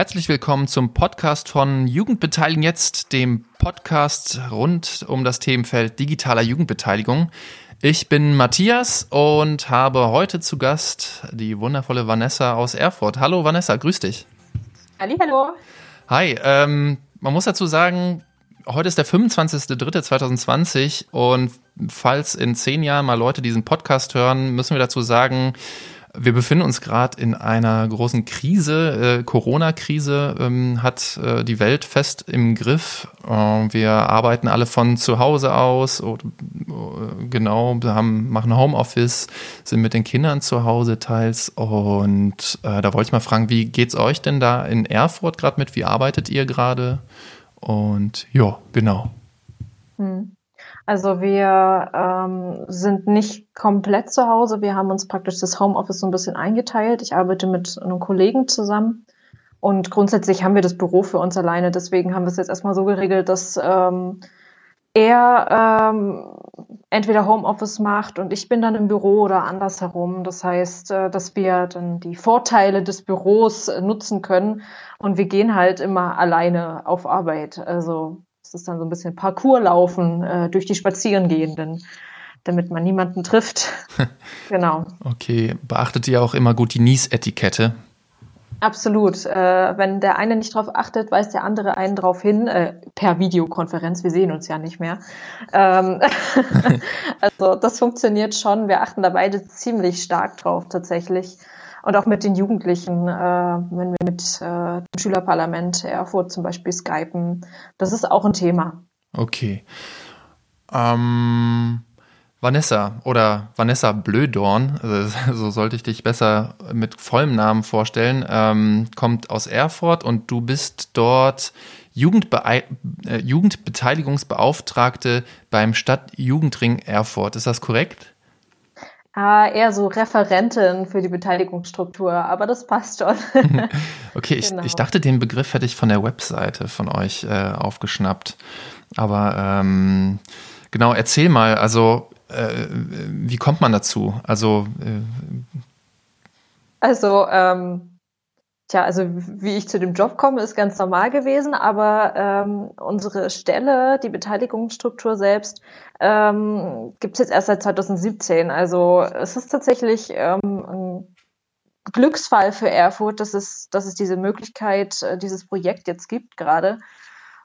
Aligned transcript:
Herzlich 0.00 0.30
willkommen 0.30 0.66
zum 0.66 0.94
Podcast 0.94 1.50
von 1.50 1.86
Jugendbeteiligung 1.86 2.62
jetzt, 2.62 3.12
dem 3.12 3.44
Podcast 3.58 4.40
rund 4.50 5.04
um 5.06 5.24
das 5.24 5.40
Themenfeld 5.40 5.98
digitaler 5.98 6.40
Jugendbeteiligung. 6.40 7.30
Ich 7.82 8.08
bin 8.08 8.34
Matthias 8.34 9.06
und 9.10 9.68
habe 9.68 10.08
heute 10.08 10.40
zu 10.40 10.56
Gast 10.56 11.26
die 11.32 11.60
wundervolle 11.60 12.06
Vanessa 12.06 12.54
aus 12.54 12.74
Erfurt. 12.74 13.20
Hallo 13.20 13.44
Vanessa, 13.44 13.76
grüß 13.76 14.00
dich. 14.00 14.24
Halli, 14.98 15.18
hallo. 15.20 15.50
Hi, 16.08 16.34
ähm, 16.42 16.96
man 17.20 17.34
muss 17.34 17.44
dazu 17.44 17.66
sagen, 17.66 18.24
heute 18.66 18.88
ist 18.88 18.96
der 18.96 19.04
25.03.2020 19.04 21.10
und 21.10 21.52
falls 21.90 22.34
in 22.34 22.54
zehn 22.54 22.82
Jahren 22.82 23.04
mal 23.04 23.18
Leute 23.18 23.42
diesen 23.42 23.66
Podcast 23.66 24.14
hören, 24.14 24.54
müssen 24.54 24.74
wir 24.74 24.80
dazu 24.80 25.02
sagen, 25.02 25.52
wir 26.18 26.32
befinden 26.32 26.64
uns 26.64 26.80
gerade 26.80 27.20
in 27.20 27.34
einer 27.34 27.86
großen 27.86 28.24
Krise. 28.24 29.18
Äh, 29.20 29.22
Corona-Krise 29.22 30.34
ähm, 30.40 30.82
hat 30.82 31.18
äh, 31.22 31.44
die 31.44 31.60
Welt 31.60 31.84
fest 31.84 32.24
im 32.26 32.54
Griff. 32.56 33.06
Äh, 33.24 33.30
wir 33.30 33.90
arbeiten 33.90 34.48
alle 34.48 34.66
von 34.66 34.96
zu 34.96 35.18
Hause 35.18 35.54
aus. 35.54 36.02
Oder, 36.02 36.24
äh, 36.24 37.26
genau, 37.28 37.78
haben, 37.84 38.28
machen 38.30 38.56
Homeoffice, 38.56 39.28
sind 39.62 39.82
mit 39.82 39.94
den 39.94 40.02
Kindern 40.02 40.40
zu 40.40 40.64
Hause 40.64 40.98
teils. 40.98 41.48
Und 41.50 42.58
äh, 42.62 42.82
da 42.82 42.92
wollte 42.92 43.08
ich 43.08 43.12
mal 43.12 43.20
fragen, 43.20 43.48
wie 43.48 43.66
geht's 43.66 43.94
euch 43.94 44.20
denn 44.20 44.40
da 44.40 44.64
in 44.64 44.86
Erfurt 44.86 45.38
gerade 45.38 45.60
mit? 45.60 45.76
Wie 45.76 45.84
arbeitet 45.84 46.28
ihr 46.28 46.44
gerade? 46.44 46.98
Und 47.54 48.26
ja, 48.32 48.58
genau. 48.72 49.10
Hm. 49.96 50.32
Also 50.90 51.20
wir 51.20 51.88
ähm, 51.94 52.64
sind 52.66 53.06
nicht 53.06 53.54
komplett 53.54 54.12
zu 54.12 54.26
Hause. 54.26 54.60
Wir 54.60 54.74
haben 54.74 54.90
uns 54.90 55.06
praktisch 55.06 55.38
das 55.38 55.60
Homeoffice 55.60 56.00
so 56.00 56.08
ein 56.08 56.10
bisschen 56.10 56.34
eingeteilt. 56.34 57.00
Ich 57.00 57.14
arbeite 57.14 57.46
mit 57.46 57.80
einem 57.80 58.00
Kollegen 58.00 58.48
zusammen. 58.48 59.06
Und 59.60 59.92
grundsätzlich 59.92 60.42
haben 60.42 60.56
wir 60.56 60.62
das 60.62 60.76
Büro 60.76 61.04
für 61.04 61.20
uns 61.20 61.36
alleine. 61.36 61.70
Deswegen 61.70 62.12
haben 62.12 62.24
wir 62.24 62.32
es 62.32 62.38
jetzt 62.38 62.48
erstmal 62.48 62.74
so 62.74 62.84
geregelt, 62.84 63.28
dass 63.28 63.56
ähm, 63.62 64.18
er 64.92 65.92
ähm, 65.92 66.24
entweder 66.90 67.24
Homeoffice 67.24 67.78
macht 67.78 68.18
und 68.18 68.32
ich 68.32 68.48
bin 68.48 68.60
dann 68.60 68.74
im 68.74 68.88
Büro 68.88 69.20
oder 69.20 69.44
andersherum. 69.44 70.24
Das 70.24 70.42
heißt, 70.42 70.90
äh, 70.90 71.08
dass 71.08 71.36
wir 71.36 71.68
dann 71.68 72.00
die 72.00 72.16
Vorteile 72.16 72.82
des 72.82 73.02
Büros 73.02 73.70
nutzen 73.80 74.22
können 74.22 74.62
und 74.98 75.18
wir 75.18 75.26
gehen 75.26 75.54
halt 75.54 75.78
immer 75.78 76.18
alleine 76.18 76.84
auf 76.88 77.06
Arbeit. 77.06 77.60
Also 77.64 78.24
das 78.50 78.62
ist 78.62 78.68
dann 78.68 78.78
so 78.78 78.84
ein 78.84 78.88
bisschen 78.88 79.14
Parcourslaufen 79.14 80.24
äh, 80.24 80.50
durch 80.50 80.66
die 80.66 80.74
Spazierengehenden, 80.74 81.84
damit 82.42 82.68
man 82.68 82.82
niemanden 82.82 83.22
trifft. 83.22 83.68
genau. 84.48 84.86
Okay, 85.04 85.54
beachtet 85.62 86.08
ihr 86.08 86.20
auch 86.20 86.34
immer 86.34 86.52
gut 86.54 86.74
die 86.74 86.80
Nies-Etikette? 86.80 87.74
Absolut. 88.58 89.24
Äh, 89.24 89.78
wenn 89.78 90.00
der 90.00 90.18
eine 90.18 90.34
nicht 90.34 90.52
darauf 90.52 90.74
achtet, 90.74 91.12
weist 91.12 91.32
der 91.32 91.44
andere 91.44 91.76
einen 91.76 91.94
darauf 91.94 92.22
hin, 92.22 92.48
äh, 92.48 92.74
per 92.96 93.20
Videokonferenz. 93.20 94.02
Wir 94.02 94.10
sehen 94.10 94.32
uns 94.32 94.48
ja 94.48 94.58
nicht 94.58 94.80
mehr. 94.80 94.98
Ähm, 95.52 96.00
also 97.20 97.54
das 97.54 97.78
funktioniert 97.78 98.34
schon. 98.34 98.66
Wir 98.66 98.82
achten 98.82 99.02
da 99.02 99.10
beide 99.10 99.46
ziemlich 99.46 100.02
stark 100.02 100.38
drauf 100.38 100.66
tatsächlich 100.68 101.38
und 101.82 101.96
auch 101.96 102.06
mit 102.06 102.24
den 102.24 102.34
Jugendlichen, 102.34 103.08
äh, 103.08 103.12
wenn 103.12 103.92
wir 103.92 104.04
mit 104.04 104.40
äh, 104.40 104.80
dem 104.80 104.98
Schülerparlament 104.98 105.84
Erfurt 105.84 106.32
zum 106.32 106.42
Beispiel 106.42 106.72
skypen. 106.72 107.46
Das 107.78 107.92
ist 107.92 108.10
auch 108.10 108.24
ein 108.24 108.32
Thema. 108.32 108.84
Okay. 109.16 109.64
Ähm, 110.72 111.80
Vanessa 112.40 113.00
oder 113.04 113.48
Vanessa 113.56 113.92
Blödorn, 113.92 114.80
so 115.32 115.50
sollte 115.50 115.76
ich 115.76 115.82
dich 115.82 116.02
besser 116.02 116.54
mit 116.72 117.00
vollem 117.00 117.34
Namen 117.34 117.62
vorstellen, 117.62 118.24
ähm, 118.28 118.88
kommt 118.96 119.30
aus 119.30 119.46
Erfurt 119.46 120.04
und 120.04 120.30
du 120.30 120.40
bist 120.40 120.90
dort 120.94 121.52
Jugendbe 121.92 122.42
äh, 122.44 122.62
Jugendbeteiligungsbeauftragte 123.18 125.24
beim 125.50 125.74
Stadtjugendring 125.74 126.78
Erfurt. 126.78 127.36
Ist 127.36 127.46
das 127.46 127.60
korrekt? 127.60 128.09
Ah, 129.12 129.48
eher 129.48 129.72
so 129.72 129.88
Referentin 129.88 130.86
für 130.86 131.02
die 131.02 131.08
Beteiligungsstruktur, 131.08 132.12
aber 132.12 132.46
das 132.46 132.66
passt 132.66 133.00
schon. 133.00 133.16
okay, 134.14 134.34
ich, 134.34 134.50
genau. 134.50 134.62
ich 134.62 134.76
dachte, 134.76 135.00
den 135.00 135.18
Begriff 135.18 135.52
hätte 135.52 135.66
ich 135.66 135.74
von 135.74 135.88
der 135.88 136.02
Webseite 136.02 136.68
von 136.68 136.88
euch 136.88 137.24
äh, 137.24 137.52
aufgeschnappt. 137.52 138.36
Aber 138.96 139.34
ähm, 139.36 140.20
genau, 140.70 140.92
erzähl 140.92 141.28
mal, 141.28 141.56
also 141.56 142.08
äh, 142.28 142.66
wie 142.70 143.36
kommt 143.36 143.60
man 143.60 143.72
dazu? 143.72 144.20
Also, 144.22 144.68
äh, 144.80 145.00
also 146.78 147.26
ähm, 147.28 147.89
Tja, 148.70 148.84
also 148.84 149.02
wie 149.04 149.56
ich 149.56 149.68
zu 149.68 149.80
dem 149.80 149.94
Job 149.94 150.16
komme, 150.16 150.42
ist 150.42 150.54
ganz 150.54 150.78
normal 150.78 151.10
gewesen, 151.10 151.54
aber 151.54 152.12
ähm, 152.14 152.70
unsere 152.78 153.28
Stelle, 153.28 153.98
die 153.98 154.10
Beteiligungsstruktur 154.10 155.16
selbst, 155.16 155.60
ähm, 155.98 156.94
gibt 157.00 157.14
es 157.14 157.18
jetzt 157.18 157.32
erst 157.32 157.48
seit 157.48 157.64
2017. 157.64 158.52
Also 158.52 159.02
es 159.02 159.36
ist 159.36 159.48
tatsächlich 159.48 160.10
ähm, 160.14 160.38
ein 160.44 161.16
Glücksfall 161.92 162.52
für 162.52 162.70
Erfurt, 162.70 163.18
dass 163.18 163.34
es, 163.34 163.70
dass 163.70 163.86
es 163.86 163.96
diese 163.96 164.16
Möglichkeit, 164.16 165.02
äh, 165.02 165.18
dieses 165.18 165.48
Projekt 165.48 165.88
jetzt 165.88 166.08
gibt 166.08 166.36
gerade. 166.36 166.78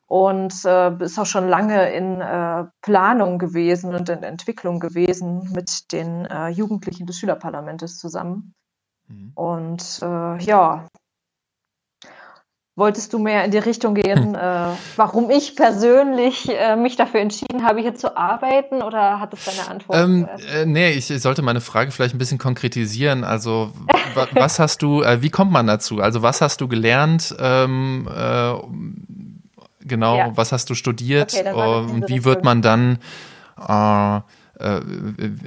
Und 0.05 0.53
äh, 0.63 0.95
ist 1.03 1.17
auch 1.17 1.25
schon 1.25 1.49
lange 1.49 1.91
in 1.91 2.21
äh, 2.21 2.65
Planung 2.83 3.39
gewesen 3.39 3.95
und 3.95 4.09
in 4.09 4.21
Entwicklung 4.21 4.79
gewesen 4.79 5.51
mit 5.55 5.91
den 5.91 6.25
äh, 6.25 6.49
Jugendlichen 6.49 7.07
des 7.07 7.17
Schülerparlamentes 7.17 7.97
zusammen. 7.97 8.53
Mhm. 9.07 9.31
Und 9.33 9.99
äh, 10.03 10.37
ja, 10.43 10.85
Wolltest 12.77 13.13
du 13.13 13.19
mehr 13.19 13.45
in 13.45 13.51
die 13.51 13.57
Richtung 13.57 13.95
gehen, 13.95 14.33
hm. 14.33 14.35
äh, 14.35 14.75
warum 14.97 15.29
ich 15.29 15.55
persönlich 15.55 16.49
äh, 16.49 16.75
mich 16.75 16.97
dafür 16.97 17.21
entschieden 17.21 17.63
habe, 17.63 17.79
hier 17.79 17.95
zu 17.95 18.17
arbeiten 18.17 18.81
oder 18.81 19.21
hat 19.21 19.33
es 19.33 19.45
deine 19.45 19.69
Antwort? 19.69 19.97
Ähm, 19.97 20.27
äh, 20.53 20.65
nee, 20.65 20.91
ich 20.91 21.07
sollte 21.07 21.41
meine 21.41 21.61
Frage 21.61 21.91
vielleicht 21.91 22.15
ein 22.15 22.17
bisschen 22.17 22.37
konkretisieren. 22.37 23.23
Also, 23.23 23.71
was 24.33 24.59
hast 24.59 24.81
du, 24.81 25.03
äh, 25.03 25.21
wie 25.21 25.29
kommt 25.29 25.53
man 25.53 25.67
dazu? 25.67 26.01
Also, 26.01 26.21
was 26.21 26.41
hast 26.41 26.59
du 26.59 26.67
gelernt? 26.67 27.33
Ähm, 27.39 28.09
äh, 28.13 28.53
genau, 29.79 30.17
ja. 30.17 30.31
was 30.35 30.51
hast 30.51 30.69
du 30.69 30.75
studiert? 30.75 31.33
Okay, 31.33 31.53
und 31.53 32.09
wie 32.09 32.25
wird 32.25 32.43
man 32.43 32.61
dann 32.61 32.99
äh, 34.59 34.81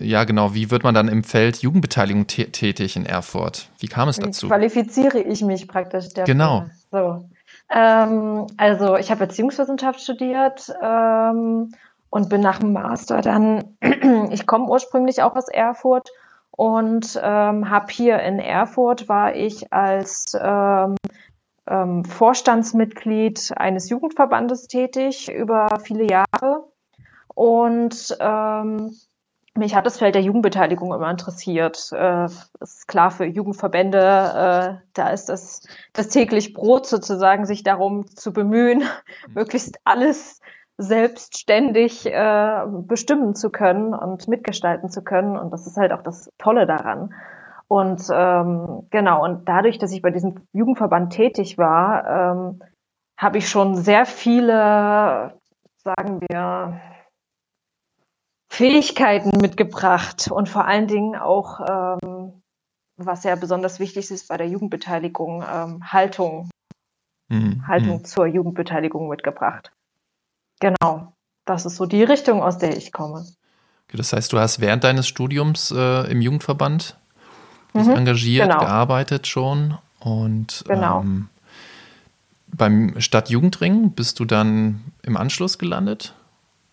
ja 0.00 0.24
genau, 0.24 0.54
wie 0.54 0.70
wird 0.70 0.82
man 0.84 0.94
dann 0.94 1.08
im 1.08 1.24
Feld 1.24 1.58
Jugendbeteiligung 1.58 2.26
tätig 2.26 2.96
in 2.96 3.06
Erfurt? 3.06 3.68
Wie 3.78 3.88
kam 3.88 4.08
es 4.08 4.18
dazu? 4.18 4.46
Wie 4.46 4.50
qualifiziere 4.50 5.20
ich 5.20 5.42
mich 5.42 5.68
praktisch 5.68 6.08
dafür? 6.08 6.24
Genau. 6.24 6.66
So. 6.90 7.24
Ähm, 7.70 8.46
also 8.56 8.96
ich 8.96 9.10
habe 9.10 9.24
Erziehungswissenschaft 9.24 10.00
studiert 10.00 10.72
ähm, 10.82 11.74
und 12.10 12.28
bin 12.30 12.40
nach 12.40 12.58
dem 12.58 12.72
Master 12.72 13.20
dann, 13.20 13.76
ich 14.30 14.46
komme 14.46 14.66
ursprünglich 14.68 15.22
auch 15.22 15.36
aus 15.36 15.48
Erfurt 15.48 16.10
und 16.50 17.20
ähm, 17.22 17.70
habe 17.70 17.86
hier 17.90 18.20
in 18.20 18.38
Erfurt 18.38 19.08
war 19.08 19.34
ich 19.36 19.72
als 19.72 20.36
ähm, 20.40 20.96
ähm, 21.68 22.04
Vorstandsmitglied 22.04 23.52
eines 23.56 23.90
Jugendverbandes 23.90 24.66
tätig 24.66 25.30
über 25.30 25.78
viele 25.82 26.10
Jahre 26.10 26.64
und 27.38 28.16
ähm, 28.18 28.96
mich 29.54 29.76
hat 29.76 29.86
das 29.86 29.98
Feld 29.98 30.16
der 30.16 30.22
Jugendbeteiligung 30.22 30.92
immer 30.92 31.08
interessiert. 31.08 31.92
Äh, 31.92 32.24
ist 32.24 32.88
klar 32.88 33.12
für 33.12 33.26
Jugendverbände, 33.26 34.00
äh, 34.00 34.86
da 34.94 35.10
ist 35.10 35.28
das, 35.28 35.62
das 35.92 36.08
täglich 36.08 36.52
Brot 36.52 36.86
sozusagen, 36.86 37.46
sich 37.46 37.62
darum 37.62 38.08
zu 38.08 38.32
bemühen, 38.32 38.80
mhm. 38.80 39.34
möglichst 39.34 39.78
alles 39.84 40.40
selbstständig 40.78 42.06
äh, 42.06 42.62
bestimmen 42.66 43.36
zu 43.36 43.50
können 43.50 43.94
und 43.94 44.26
mitgestalten 44.26 44.90
zu 44.90 45.04
können. 45.04 45.36
Und 45.36 45.52
das 45.52 45.64
ist 45.64 45.76
halt 45.76 45.92
auch 45.92 46.02
das 46.02 46.32
Tolle 46.38 46.66
daran. 46.66 47.14
Und 47.68 48.02
ähm, 48.12 48.88
genau, 48.90 49.22
und 49.22 49.48
dadurch, 49.48 49.78
dass 49.78 49.92
ich 49.92 50.02
bei 50.02 50.10
diesem 50.10 50.40
Jugendverband 50.52 51.12
tätig 51.12 51.56
war, 51.56 52.32
ähm, 52.32 52.62
habe 53.16 53.38
ich 53.38 53.48
schon 53.48 53.76
sehr 53.76 54.06
viele, 54.06 55.34
sagen 55.84 56.20
wir, 56.28 56.80
Fähigkeiten 58.48 59.38
mitgebracht 59.40 60.30
und 60.30 60.48
vor 60.48 60.66
allen 60.66 60.86
Dingen 60.86 61.16
auch, 61.16 61.60
ähm, 62.02 62.42
was 62.96 63.24
ja 63.24 63.36
besonders 63.36 63.78
wichtig 63.78 64.10
ist 64.10 64.28
bei 64.28 64.36
der 64.36 64.48
Jugendbeteiligung, 64.48 65.44
ähm, 65.48 65.92
Haltung, 65.92 66.48
mhm. 67.28 67.66
Haltung 67.66 67.98
mhm. 67.98 68.04
zur 68.04 68.26
Jugendbeteiligung 68.26 69.08
mitgebracht. 69.08 69.72
Genau, 70.60 71.12
das 71.44 71.66
ist 71.66 71.76
so 71.76 71.86
die 71.86 72.02
Richtung, 72.02 72.42
aus 72.42 72.58
der 72.58 72.76
ich 72.76 72.90
komme. 72.92 73.26
Das 73.92 74.12
heißt, 74.12 74.32
du 74.32 74.38
hast 74.38 74.60
während 74.60 74.84
deines 74.84 75.06
Studiums 75.06 75.70
äh, 75.70 76.10
im 76.10 76.20
Jugendverband 76.20 76.98
mhm, 77.74 77.90
engagiert, 77.90 78.48
genau. 78.48 78.60
gearbeitet 78.60 79.26
schon 79.26 79.78
und 80.00 80.64
genau. 80.66 81.00
ähm, 81.00 81.28
beim 82.48 83.00
Stadtjugendring 83.00 83.92
bist 83.92 84.20
du 84.20 84.24
dann 84.24 84.92
im 85.02 85.16
Anschluss 85.16 85.58
gelandet? 85.58 86.14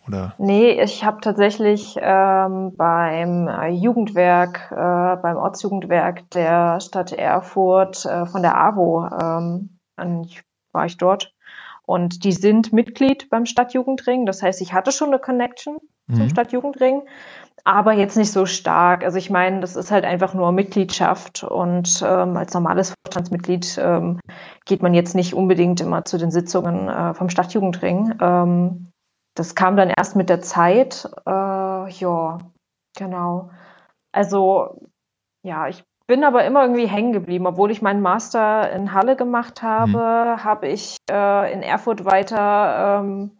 Oder? 0.07 0.36
Nee, 0.38 0.81
ich 0.81 1.04
habe 1.04 1.22
tatsächlich 1.22 1.98
ähm, 2.00 2.75
beim 2.75 3.48
äh, 3.48 3.69
Jugendwerk, 3.69 4.72
äh, 4.72 4.75
beim 4.75 5.38
Ortsjugendwerk 5.38 6.30
der 6.31 6.80
Stadt 6.80 7.12
Erfurt 7.12 8.06
äh, 8.06 8.25
von 8.25 8.42
der 8.42 8.57
AWO 8.57 9.07
ähm, 9.19 9.69
war 10.72 10.86
ich 10.86 10.98
dort. 10.98 11.34
Und 11.84 12.24
die 12.24 12.31
sind 12.31 12.74
Mitglied 12.74 13.30
beim 13.30 13.46
Stadtjugendring. 13.46 14.25
Das 14.25 14.42
heißt, 14.42 14.62
ich 14.62 14.74
hatte 14.74 14.92
schon 14.92 15.10
eine 15.10 15.19
Connection 15.19 15.78
mhm. 16.08 16.16
zum 16.16 16.30
Stadtjugendring, 16.30 17.04
aber 17.63 17.94
jetzt 17.94 18.18
nicht 18.18 18.31
so 18.31 18.46
stark. 18.46 19.04
Also 19.04 19.18
ich 19.18 19.30
meine, 19.30 19.60
das 19.62 19.75
ist 19.75 19.92
halt 19.92 20.04
einfach 20.04 20.34
nur 20.34 20.51
Mitgliedschaft 20.51 21.44
und 21.44 22.04
ähm, 22.06 22.38
als 22.38 22.54
normales 22.54 22.94
Vorstandsmitglied 23.06 23.80
ähm, 23.81 24.19
geht 24.66 24.81
man 24.81 24.94
jetzt 24.94 25.16
nicht 25.16 25.34
unbedingt 25.34 25.81
immer 25.81 26.06
zu 26.06 26.18
den 26.18 26.31
Sitzungen 26.31 26.90
äh, 26.90 27.13
vom 27.13 27.30
Stadtjugendring. 27.30 28.16
Ähm, 28.19 28.92
das 29.36 29.54
kam 29.54 29.76
dann 29.78 29.90
erst 29.90 30.16
mit 30.16 30.30
der 30.30 30.42
Zeit. 30.42 31.08
Äh, 31.28 31.30
ja, 31.30 32.40
genau. 32.98 33.52
Also 34.12 34.90
ja, 35.44 35.68
ich 35.68 35.84
bin 36.08 36.24
aber 36.24 36.46
immer 36.46 36.64
irgendwie 36.64 36.88
hängen 36.88 37.12
geblieben. 37.12 37.46
Obwohl 37.48 37.72
ich 37.72 37.82
meinen 37.82 38.02
Master 38.02 38.72
in 38.72 38.94
Halle 38.94 39.16
gemacht 39.16 39.62
habe, 39.62 40.38
mhm. 40.38 40.44
habe 40.44 40.68
ich 40.68 40.98
äh, 41.10 41.54
in 41.54 41.62
Erfurt 41.62 42.06
weiter, 42.06 43.02
ähm, 43.04 43.32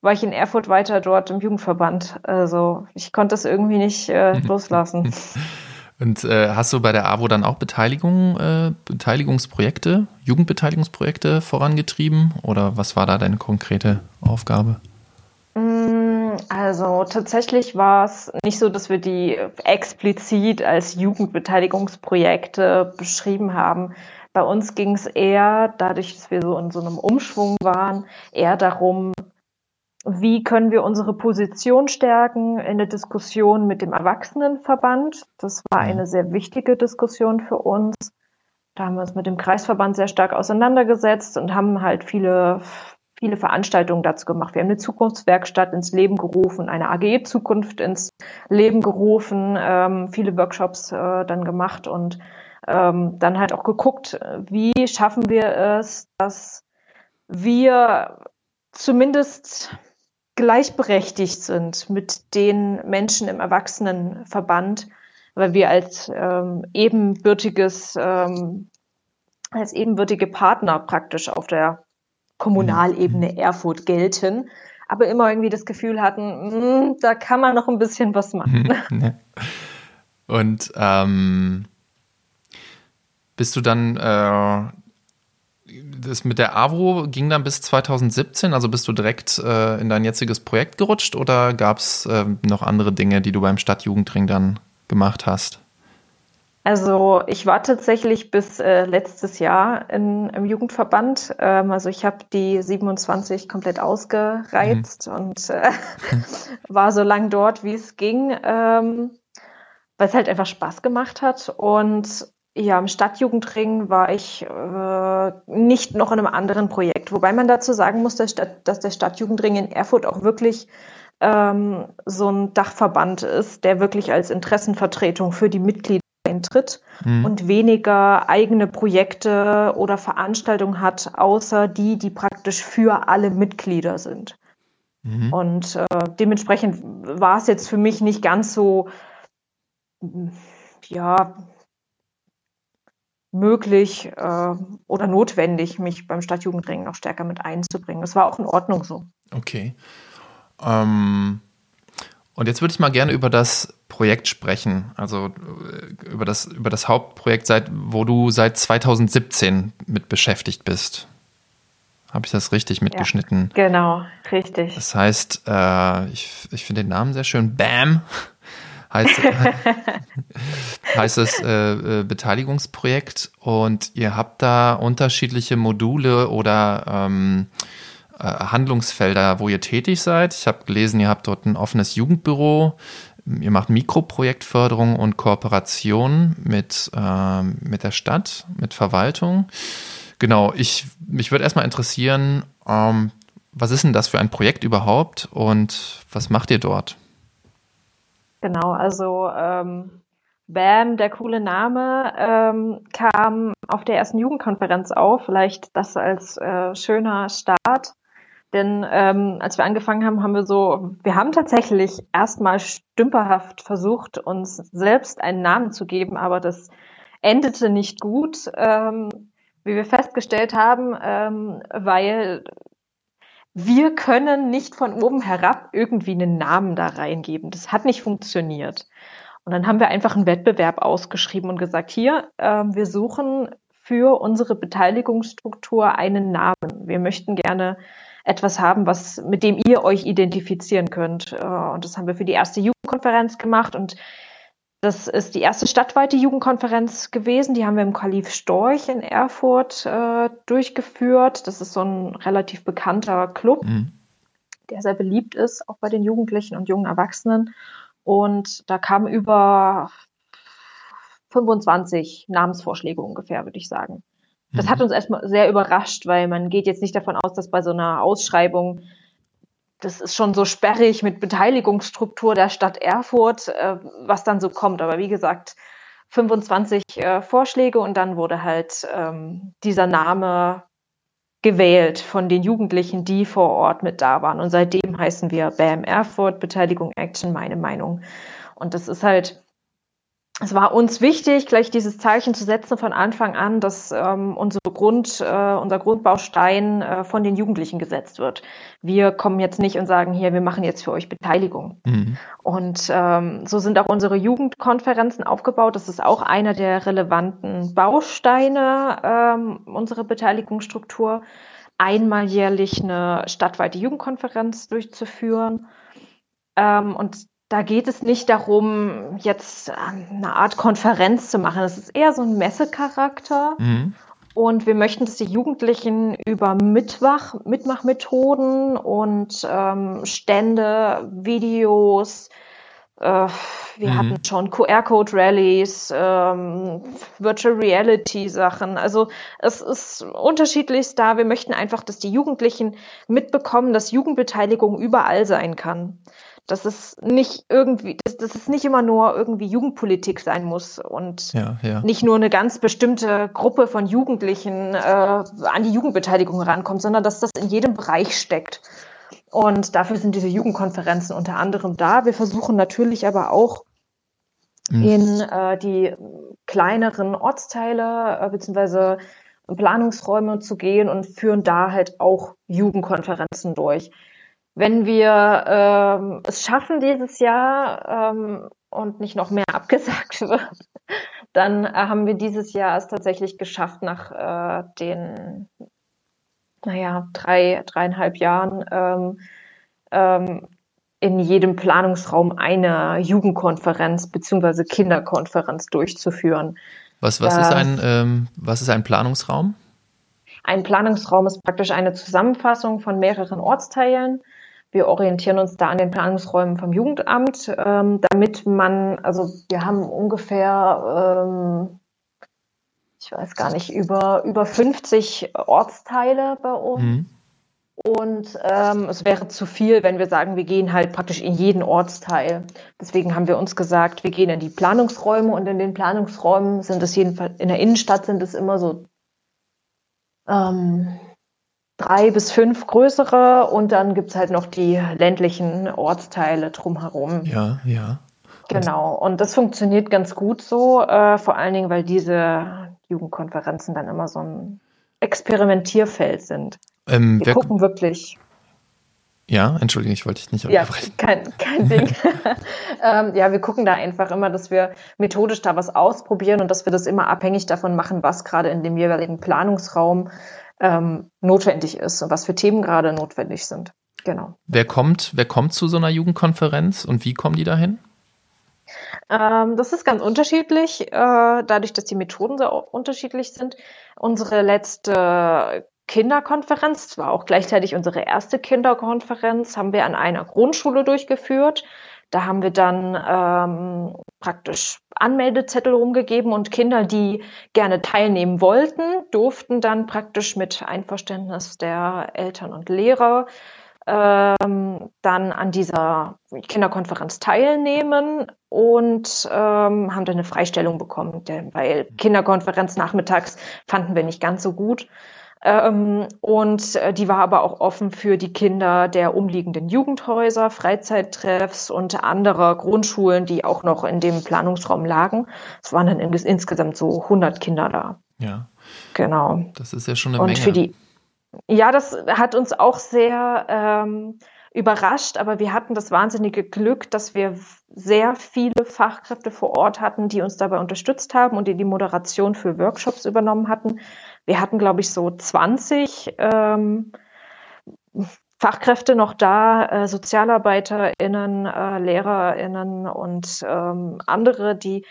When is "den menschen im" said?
62.34-63.38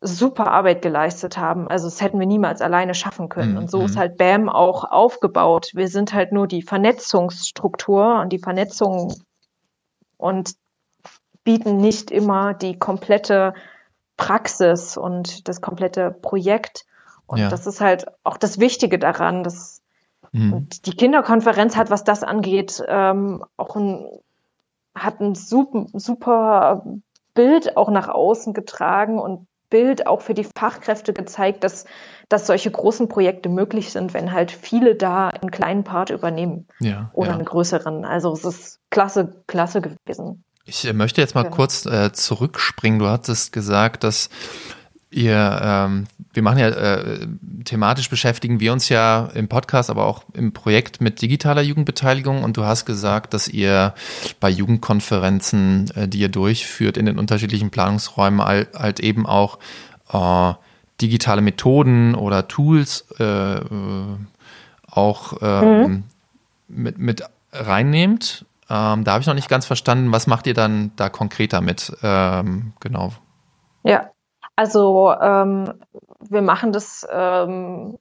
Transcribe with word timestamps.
super 0.00 0.50
Arbeit 0.50 0.82
geleistet 0.82 1.38
haben. 1.38 1.68
Also 1.68 1.86
das 1.86 2.00
hätten 2.00 2.20
wir 2.20 2.26
niemals 2.26 2.60
alleine 2.60 2.94
schaffen 2.94 3.28
können. 3.28 3.52
Mhm. 3.52 3.58
Und 3.58 3.70
so 3.70 3.82
ist 3.82 3.96
mhm. 3.96 3.98
halt 3.98 4.16
BAM 4.16 4.48
auch 4.48 4.84
aufgebaut. 4.84 5.72
Wir 5.74 5.88
sind 5.88 6.12
halt 6.12 6.32
nur 6.32 6.46
die 6.46 6.62
Vernetzungsstruktur 6.62 8.20
und 8.20 8.32
die 8.32 8.38
Vernetzung 8.38 9.14
und 10.16 10.54
bieten 11.44 11.78
nicht 11.78 12.10
immer 12.10 12.54
die 12.54 12.78
komplette 12.78 13.54
Praxis 14.16 14.96
und 14.96 15.48
das 15.48 15.60
komplette 15.60 16.10
Projekt 16.10 16.84
Und 17.28 17.38
ja. 17.38 17.48
das 17.48 17.66
ist 17.66 17.80
halt 17.80 18.06
auch 18.24 18.38
das 18.38 18.58
Wichtige 18.58 18.98
daran, 18.98 19.44
dass 19.44 19.82
mhm. 20.32 20.66
die 20.84 20.96
Kinderkonferenz 20.96 21.76
hat, 21.76 21.90
was 21.90 22.02
das 22.02 22.24
angeht, 22.24 22.82
ähm, 22.88 23.44
auch 23.56 23.76
ein, 23.76 24.08
hat 24.94 25.20
ein 25.20 25.34
super, 25.36 25.86
super 25.92 26.84
Bild 27.34 27.76
auch 27.76 27.90
nach 27.90 28.08
außen 28.08 28.54
getragen 28.54 29.20
und 29.20 29.46
Bild 29.70 30.06
auch 30.06 30.22
für 30.22 30.32
die 30.32 30.46
Fachkräfte 30.56 31.12
gezeigt, 31.12 31.62
dass, 31.62 31.84
dass 32.30 32.46
solche 32.46 32.70
großen 32.70 33.08
Projekte 33.08 33.50
möglich 33.50 33.92
sind, 33.92 34.14
wenn 34.14 34.32
halt 34.32 34.50
viele 34.50 34.94
da 34.94 35.28
einen 35.28 35.50
kleinen 35.50 35.84
Part 35.84 36.08
übernehmen 36.08 36.66
ja, 36.80 37.10
oder 37.12 37.28
ja. 37.28 37.34
einen 37.34 37.44
größeren. 37.44 38.06
Also 38.06 38.32
es 38.32 38.44
ist 38.44 38.80
klasse, 38.90 39.42
klasse 39.46 39.82
gewesen. 39.82 40.44
Ich 40.64 40.86
äh, 40.86 40.94
möchte 40.94 41.20
jetzt 41.20 41.34
mal 41.34 41.44
ja. 41.44 41.50
kurz 41.50 41.84
äh, 41.86 42.12
zurückspringen. 42.12 42.98
Du 42.98 43.08
hattest 43.08 43.52
gesagt, 43.52 44.04
dass 44.04 44.30
ihr, 45.10 45.60
ähm, 45.62 46.06
wir 46.32 46.42
machen 46.42 46.58
ja, 46.58 46.68
äh, 46.68 47.26
thematisch 47.64 48.10
beschäftigen 48.10 48.60
wir 48.60 48.72
uns 48.72 48.88
ja 48.88 49.30
im 49.34 49.48
Podcast, 49.48 49.90
aber 49.90 50.04
auch 50.06 50.24
im 50.34 50.52
Projekt 50.52 51.00
mit 51.00 51.22
digitaler 51.22 51.62
Jugendbeteiligung 51.62 52.42
und 52.44 52.56
du 52.56 52.64
hast 52.64 52.84
gesagt, 52.84 53.34
dass 53.34 53.48
ihr 53.48 53.94
bei 54.40 54.50
Jugendkonferenzen, 54.50 55.90
äh, 55.94 56.08
die 56.08 56.18
ihr 56.18 56.28
durchführt 56.28 56.96
in 56.96 57.06
den 57.06 57.18
unterschiedlichen 57.18 57.70
Planungsräumen, 57.70 58.44
halt, 58.44 58.74
halt 58.74 59.00
eben 59.00 59.26
auch 59.26 59.58
äh, 60.12 60.54
digitale 61.00 61.40
Methoden 61.40 62.14
oder 62.14 62.48
Tools 62.48 63.06
äh, 63.18 63.24
äh 63.24 63.64
auch 64.90 65.34
ähm, 65.42 65.82
mhm. 65.86 66.04
mit, 66.68 66.98
mit 66.98 67.22
reinnehmt. 67.52 68.46
Ähm, 68.70 69.04
da 69.04 69.12
habe 69.12 69.20
ich 69.20 69.26
noch 69.26 69.34
nicht 69.34 69.50
ganz 69.50 69.66
verstanden, 69.66 70.12
was 70.12 70.26
macht 70.26 70.46
ihr 70.46 70.54
dann 70.54 70.92
da 70.96 71.10
konkret 71.10 71.52
damit? 71.52 71.92
Ähm, 72.02 72.72
genau. 72.80 73.12
Ja, 73.84 74.10
also 74.58 75.14
ähm, 75.20 75.72
wir 76.18 76.42
machen 76.42 76.72
das 76.72 77.06
ähm, 77.12 77.96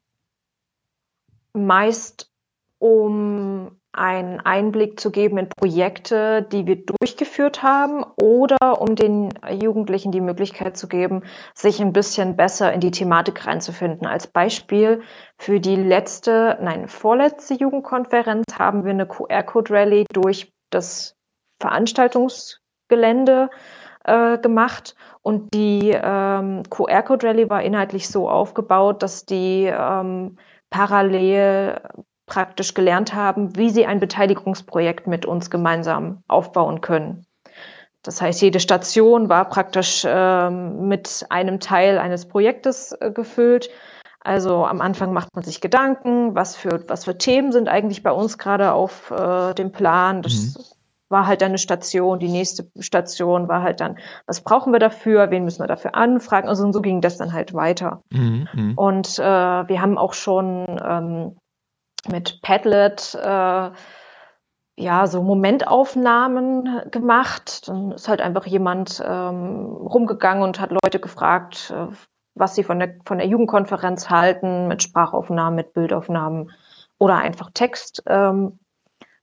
meist, 1.53 2.31
um 2.79 3.77
einen 3.91 4.39
Einblick 4.39 4.99
zu 4.99 5.11
geben 5.11 5.37
in 5.37 5.49
Projekte, 5.49 6.41
die 6.51 6.65
wir 6.65 6.83
durchgeführt 6.83 7.61
haben 7.61 8.03
oder 8.19 8.81
um 8.81 8.95
den 8.95 9.29
Jugendlichen 9.51 10.11
die 10.11 10.19
Möglichkeit 10.19 10.77
zu 10.77 10.87
geben, 10.87 11.21
sich 11.53 11.79
ein 11.79 11.93
bisschen 11.93 12.35
besser 12.35 12.73
in 12.73 12.79
die 12.79 12.89
Thematik 12.89 13.45
reinzufinden. 13.45 14.07
Als 14.07 14.25
Beispiel 14.25 15.03
für 15.37 15.59
die 15.59 15.75
letzte, 15.75 16.57
nein, 16.59 16.87
vorletzte 16.87 17.53
Jugendkonferenz 17.53 18.45
haben 18.57 18.83
wir 18.83 18.93
eine 18.93 19.05
QR-Code-Rallye 19.05 20.05
durch 20.11 20.51
das 20.71 21.15
Veranstaltungsgelände 21.59 23.51
äh, 24.07 24.37
gemacht 24.37 24.95
und 25.21 25.53
die 25.53 25.91
ähm, 25.93 26.63
QR-Code 26.69 27.27
Rally 27.27 27.49
war 27.49 27.61
inhaltlich 27.61 28.07
so 28.07 28.29
aufgebaut, 28.29 29.03
dass 29.03 29.25
die 29.25 29.65
ähm, 29.65 30.37
parallel 30.69 31.81
praktisch 32.25 32.73
gelernt 32.73 33.13
haben, 33.13 33.55
wie 33.55 33.69
sie 33.69 33.85
ein 33.85 33.99
Beteiligungsprojekt 33.99 35.07
mit 35.07 35.25
uns 35.25 35.49
gemeinsam 35.49 36.23
aufbauen 36.27 36.81
können. 36.81 37.25
Das 38.03 38.21
heißt, 38.21 38.41
jede 38.41 38.59
Station 38.59 39.27
war 39.27 39.49
praktisch 39.49 40.05
ähm, 40.07 40.87
mit 40.87 41.25
einem 41.29 41.59
Teil 41.59 41.97
eines 41.97 42.27
Projektes 42.27 42.93
äh, 42.93 43.11
gefüllt. 43.11 43.69
Also 44.21 44.65
am 44.65 44.81
Anfang 44.81 45.13
macht 45.13 45.35
man 45.35 45.43
sich 45.43 45.61
Gedanken, 45.61 46.35
was 46.35 46.55
für, 46.55 46.83
was 46.87 47.05
für 47.05 47.17
Themen 47.17 47.51
sind 47.51 47.69
eigentlich 47.69 48.03
bei 48.03 48.11
uns 48.11 48.37
gerade 48.37 48.71
auf 48.71 49.11
äh, 49.11 49.53
dem 49.53 49.71
Plan. 49.71 50.21
Das 50.21 50.55
mhm 50.57 50.76
war 51.09 51.27
halt 51.27 51.41
dann 51.41 51.49
eine 51.49 51.57
Station, 51.57 52.19
die 52.19 52.29
nächste 52.29 52.69
Station 52.79 53.47
war 53.47 53.61
halt 53.61 53.79
dann, 53.79 53.97
was 54.25 54.41
brauchen 54.41 54.73
wir 54.73 54.79
dafür, 54.79 55.31
wen 55.31 55.43
müssen 55.43 55.63
wir 55.63 55.67
dafür 55.67 55.95
anfragen? 55.95 56.49
Also 56.49 56.65
und 56.65 56.73
so 56.73 56.81
ging 56.81 57.01
das 57.01 57.17
dann 57.17 57.33
halt 57.33 57.53
weiter. 57.53 58.01
Mhm, 58.09 58.47
mhm. 58.53 58.73
und 58.75 59.19
äh, 59.19 59.21
wir 59.21 59.81
haben 59.81 59.97
auch 59.97 60.13
schon 60.13 60.65
ähm, 60.83 61.37
mit 62.07 62.41
Padlet 62.41 63.15
äh, 63.15 63.71
ja 64.79 65.07
so 65.07 65.23
Momentaufnahmen 65.23 66.91
gemacht. 66.91 67.67
Dann 67.67 67.91
ist 67.91 68.07
halt 68.07 68.21
einfach 68.21 68.45
jemand 68.45 69.01
ähm, 69.05 69.65
rumgegangen 69.65 70.43
und 70.43 70.59
hat 70.59 70.71
Leute 70.71 70.99
gefragt, 70.99 71.73
äh, 71.75 71.87
was 72.35 72.55
sie 72.55 72.63
von 72.63 72.79
der 72.79 72.95
von 73.05 73.17
der 73.17 73.27
Jugendkonferenz 73.27 74.09
halten, 74.09 74.67
mit 74.67 74.83
Sprachaufnahmen, 74.83 75.55
mit 75.55 75.73
Bildaufnahmen 75.73 76.51
oder 76.99 77.17
einfach 77.17 77.49
Text. 77.53 78.03
Ähm, 78.07 78.59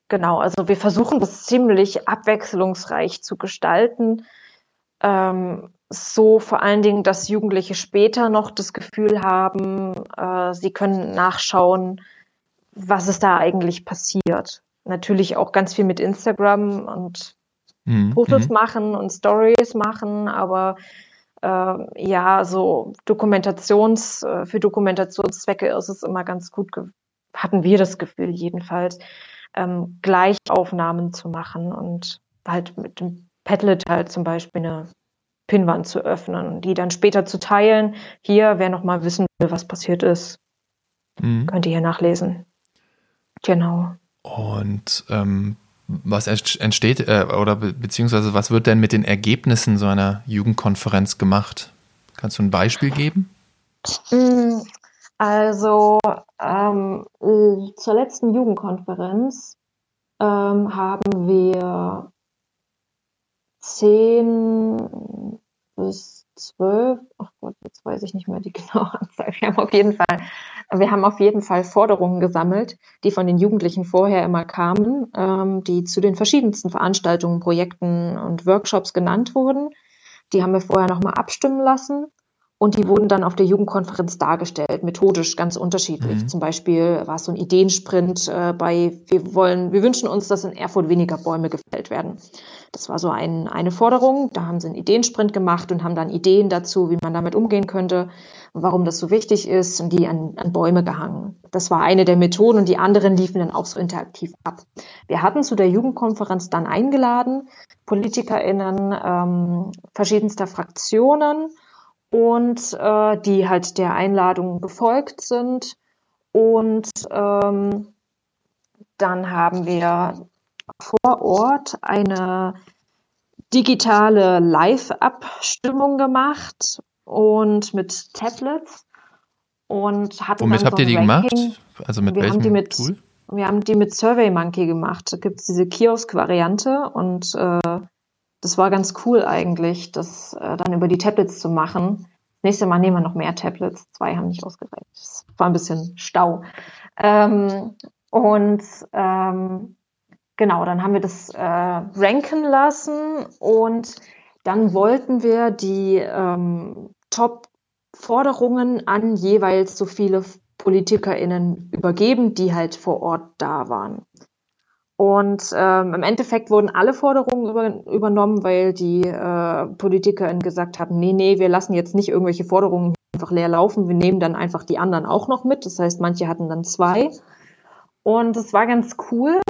Genau, 0.09 0.39
also 0.39 0.69
wir 0.69 0.77
versuchen 0.77 1.19
das 1.21 1.45
ziemlich 1.45 2.09
abwechslungsreich 2.09 3.23
zu 3.23 3.37
gestalten. 3.37 4.27
Ähm, 5.01 5.71
so 5.89 6.39
vor 6.39 6.63
allen 6.63 6.83
Dingen, 6.83 7.03
dass 7.03 7.29
Jugendliche 7.29 7.75
später 7.75 8.29
noch 8.29 8.51
das 8.51 8.73
Gefühl 8.73 9.23
haben, 9.23 9.95
äh, 10.17 10.53
sie 10.55 10.73
können 10.73 11.13
nachschauen, 11.13 12.01
was 12.73 13.09
ist 13.09 13.23
da 13.23 13.39
eigentlich 13.39 13.85
passiert. 13.85 14.63
Natürlich 14.85 15.37
auch 15.37 15.53
ganz 15.53 15.75
viel 15.75 15.85
mit 15.85 16.01
Instagram 16.01 16.87
und 16.87 17.37
mhm. 17.85 18.13
Fotos 18.13 18.49
mhm. 18.49 18.55
machen 18.55 18.95
und 18.95 19.11
Stories 19.11 19.75
machen, 19.75 20.29
aber 20.29 20.77
äh, 21.43 22.09
ja, 22.09 22.45
so 22.45 22.93
Dokumentations, 23.05 24.23
äh, 24.23 24.47
für 24.47 24.61
Dokumentationszwecke 24.61 25.69
ist 25.69 25.89
es 25.89 26.03
immer 26.03 26.25
ganz 26.25 26.51
gut, 26.51 26.71
hatten 27.35 27.63
wir 27.63 27.79
das 27.79 27.99
Gefühl 27.99 28.31
jedenfalls, 28.31 28.99
ähm, 29.57 29.99
Gleichaufnahmen 30.03 31.13
zu 31.13 31.29
machen 31.29 31.73
und 31.73 32.21
halt 32.47 32.77
mit 32.77 33.01
dem 33.01 33.29
Padlet 33.45 33.85
halt 33.89 34.11
zum 34.11 34.25
Beispiel 34.25 34.65
eine 34.65 34.89
Pinwand 35.47 35.87
zu 35.87 36.01
öffnen 36.01 36.47
und 36.47 36.61
die 36.63 36.75
dann 36.75 36.91
später 36.91 37.27
zu 37.27 37.39
teilen. 37.39 37.95
Hier, 38.23 38.59
wer 38.59 38.71
noch 38.71 38.83
mal 38.83 39.05
wissen 39.05 39.27
will, 39.39 39.51
was 39.51 39.67
passiert 39.67 40.03
ist, 40.03 40.39
mhm. 41.21 41.47
könnt 41.47 41.67
ihr 41.67 41.73
hier 41.73 41.81
nachlesen. 41.81 42.47
Genau. 43.43 43.95
Und 44.23 45.05
ähm, 45.11 45.57
was 45.87 46.27
entsteht 46.27 47.01
äh, 47.01 47.27
oder 47.39 47.57
be 47.57 47.75
beziehungsweise 47.75 48.33
was 48.33 48.51
wird 48.51 48.67
denn 48.67 48.81
mit 48.81 48.93
den 48.93 49.05
Ergebnissen 49.05 49.77
so 49.77 49.87
einer 49.87 50.23
Jugendkonferenz 50.27 51.19
gemacht? 51.19 51.73
Kannst 52.17 52.39
du 52.39 52.43
ein 52.43 52.51
Beispiel 52.51 52.91
geben? 52.91 53.29
Mm, 54.11 54.63
also 55.19 56.01
ähm, 56.45 57.07
äh, 57.21 57.75
zur 57.77 57.95
letzten 57.95 58.35
Jugendkonferenz 58.35 59.57
ähm, 60.21 60.75
haben 60.75 61.29
wir 61.29 62.13
zehn 63.61 65.41
bis 65.77 66.27
zwölf, 66.37 67.01
ach 67.19 67.31
Gott, 67.41 67.55
jetzt 67.65 67.85
weiß 67.85 68.03
ich 68.03 68.15
nicht 68.15 68.29
mehr 68.29 68.41
die 68.41 68.53
genaue 68.53 68.93
Anzahl. 69.01 69.33
Wir 69.39 69.49
haben 69.49 69.59
auf 69.59 69.73
jeden 69.73 69.93
Fall, 69.95 70.19
wir 70.73 70.91
haben 70.91 71.05
auf 71.05 71.21
jeden 71.21 71.43
Fall 71.43 71.65
Forderungen 71.65 72.21
gesammelt, 72.21 72.77
die 73.03 73.11
von 73.11 73.27
den 73.27 73.39
Jugendlichen 73.39 73.85
vorher 73.85 74.25
immer 74.25 74.45
kamen, 74.45 75.11
ähm, 75.17 75.65
die 75.65 75.85
zu 75.85 76.01
den 76.01 76.17
verschiedensten 76.17 76.71
Veranstaltungen, 76.71 77.41
Projekten 77.41 78.19
und 78.19 78.47
Workshops 78.47 78.93
genannt 78.93 79.35
wurden. 79.35 79.71
Die 80.33 80.43
haben 80.43 80.53
wir 80.53 80.61
vorher 80.61 80.89
nochmal 80.89 81.15
abstimmen 81.15 81.61
lassen 81.61 82.07
und 82.65 82.79
die 82.79 82.89
wurden 82.89 83.09
dann 83.09 83.25
auf 83.25 83.37
der 83.37 83.45
Jugendkonferenz 83.45 84.17
dargestellt, 84.17 84.83
methodisch 84.83 85.37
ganz 85.37 85.57
unterschiedlich. 85.57 86.23
Mhm. 86.23 86.29
Zum 86.29 86.41
Beispiel 86.41 87.03
war 87.05 87.17
es 87.17 87.25
so 87.25 87.33
ein 87.33 87.37
Ideensprint 87.37 88.27
äh, 88.27 88.55
bei, 88.57 88.99
wir 89.09 89.35
wollen, 89.35 89.73
wir 89.73 89.83
wünschen 89.83 90.09
uns, 90.09 90.29
dass 90.29 90.45
in 90.45 90.53
Erfurt 90.53 90.89
weniger 90.89 91.19
Bäume 91.19 91.51
gefällt 91.51 91.91
werden. 91.91 92.17
Das 92.73 92.89
war 92.89 92.99
so 92.99 93.11
ein, 93.11 93.49
eine 93.49 93.71
Forderung. 93.71 94.31
Da 94.33 94.47
haben 94.47 94.61
sie 94.61 94.69
einen 94.69 94.77
Ideensprint 94.77 95.35
gemacht 95.35 95.73
und 95.73 95.85
haben 95.85 95.95
dann 95.95 96.09
Ideen 96.09 96.49
dazu, 96.49 96.89
wie 96.89 96.97
man 97.03 97.13
damit 97.13 97.35
umgehen 97.35 97.67
könnte, 97.67 98.09
warum 98.55 98.87
das 98.87 98.99
so 98.99 99.11
wichtig 99.11 99.47
ist 99.47 99.83
und 99.83 99.93
die 99.93 100.07
an, 100.07 100.33
an 100.37 100.53
Bäume 100.55 100.83
gehangen. 100.83 101.37
Das 101.51 101.71
war 101.71 101.83
eine 101.83 102.07
der 102.07 102.17
Methoden 102.17 102.57
und 102.57 102.69
die 102.71 102.79
anderen 102.79 103.15
liefen 103.15 103.41
dann 103.41 103.51
auch 103.51 103.67
so 103.67 103.79
interaktiv 103.79 104.33
ab. 104.43 104.63
Wir 105.07 105.21
hatten 105.21 105.43
zu 105.43 105.55
der 105.55 105.69
Jugendkonferenz 105.69 106.49
dann 106.49 106.67
eingeladen, 106.67 107.47
PolitikerInnen 107.85 108.95
ähm, 109.05 109.73
verschiedenster 109.93 110.47
Fraktionen, 110.47 111.51
und 112.15 112.73
äh, 112.75 113.21
die 113.23 113.49
halt 113.49 113.77
der 113.77 113.93
Einladung 113.93 114.61
gefolgt 114.61 115.21
sind. 115.21 115.75
Und 116.31 116.89
ähm, 117.11 117.93
dann 118.99 119.31
haben 119.33 119.67
wir 119.67 120.29
vor 120.81 121.23
Ort 121.23 121.75
eine 121.83 122.55
digitale 123.53 124.39
Live-Abstimmung 124.39 125.99
gemacht 125.99 126.81
und 127.03 127.75
mit 127.75 128.15
Tablets 128.15 128.87
und 129.67 130.21
hatten 130.29 130.45
Womit 130.45 130.65
habt 130.65 130.77
so 130.77 130.83
ihr 130.83 130.87
die 130.87 130.95
Ranking. 130.95 131.31
gemacht? 131.31 131.61
Also 131.85 132.01
mit 132.01 132.15
wir 132.15 132.23
welchem 132.23 132.45
haben 132.45 132.53
mit, 132.53 132.77
Tool? 132.77 132.97
Wir 133.33 133.49
haben 133.49 133.61
die 133.63 133.75
mit 133.75 133.93
SurveyMonkey 133.93 134.67
gemacht. 134.67 135.13
Da 135.13 135.17
gibt 135.17 135.41
es 135.41 135.47
diese 135.47 135.67
Kiosk-Variante 135.67 136.91
und 136.95 137.35
äh, 137.35 137.81
das 138.45 138.59
war 138.59 138.69
ganz 138.69 138.93
cool 139.07 139.25
eigentlich, 139.25 139.91
das 139.91 140.35
äh, 140.35 140.59
dann 140.59 140.75
über 140.75 140.87
die 140.87 140.99
Tablets 140.99 141.41
zu 141.41 141.49
machen. 141.49 142.07
Nächstes 142.43 142.69
Mal 142.69 142.79
nehmen 142.79 142.99
wir 142.99 143.01
noch 143.01 143.15
mehr 143.15 143.35
Tablets. 143.35 143.91
Zwei 143.93 144.17
haben 144.17 144.29
nicht 144.29 144.45
ausgereicht. 144.45 144.87
Es 144.93 145.25
war 145.39 145.47
ein 145.47 145.55
bisschen 145.55 145.97
Stau. 145.97 146.43
Ähm, 146.99 147.75
und 148.11 148.63
ähm, 148.93 149.77
genau, 150.37 150.65
dann 150.67 150.83
haben 150.83 150.93
wir 150.93 151.01
das 151.01 151.31
äh, 151.31 151.41
ranken 151.41 152.45
lassen 152.45 153.25
und 153.39 153.97
dann 154.43 154.75
wollten 154.75 155.23
wir 155.23 155.51
die 155.51 155.97
ähm, 155.97 156.91
Top 157.09 157.49
Forderungen 157.97 158.87
an 158.87 159.17
jeweils 159.17 159.79
so 159.79 159.87
viele 159.87 160.23
PolitikerInnen 160.59 161.71
übergeben, 161.73 162.35
die 162.35 162.55
halt 162.55 162.75
vor 162.75 163.01
Ort 163.01 163.31
da 163.39 163.71
waren. 163.71 164.03
Und 164.97 165.53
ähm, 165.57 165.93
im 165.95 166.03
Endeffekt 166.05 166.51
wurden 166.51 166.71
alle 166.71 166.95
Forderungen 166.95 167.51
über, 167.51 167.93
übernommen, 167.93 168.45
weil 168.45 168.73
die 168.73 169.03
äh, 169.03 169.67
PolitikerInnen 169.67 170.41
gesagt 170.41 170.79
haben, 170.79 170.99
nee, 170.99 171.13
nee, 171.13 171.41
wir 171.41 171.49
lassen 171.49 171.75
jetzt 171.75 171.97
nicht 171.97 172.09
irgendwelche 172.09 172.45
Forderungen 172.45 172.95
einfach 173.15 173.33
leer 173.33 173.49
laufen, 173.49 173.89
wir 173.89 173.97
nehmen 173.97 174.21
dann 174.21 174.37
einfach 174.37 174.63
die 174.63 174.79
anderen 174.79 175.07
auch 175.07 175.27
noch 175.27 175.45
mit. 175.45 175.67
Das 175.67 175.79
heißt, 175.79 176.01
manche 176.01 176.29
hatten 176.29 176.49
dann 176.49 176.63
zwei. 176.63 177.11
Und 178.05 178.37
es 178.37 178.53
war 178.53 178.67
ganz 178.67 178.97
cool. 179.11 179.41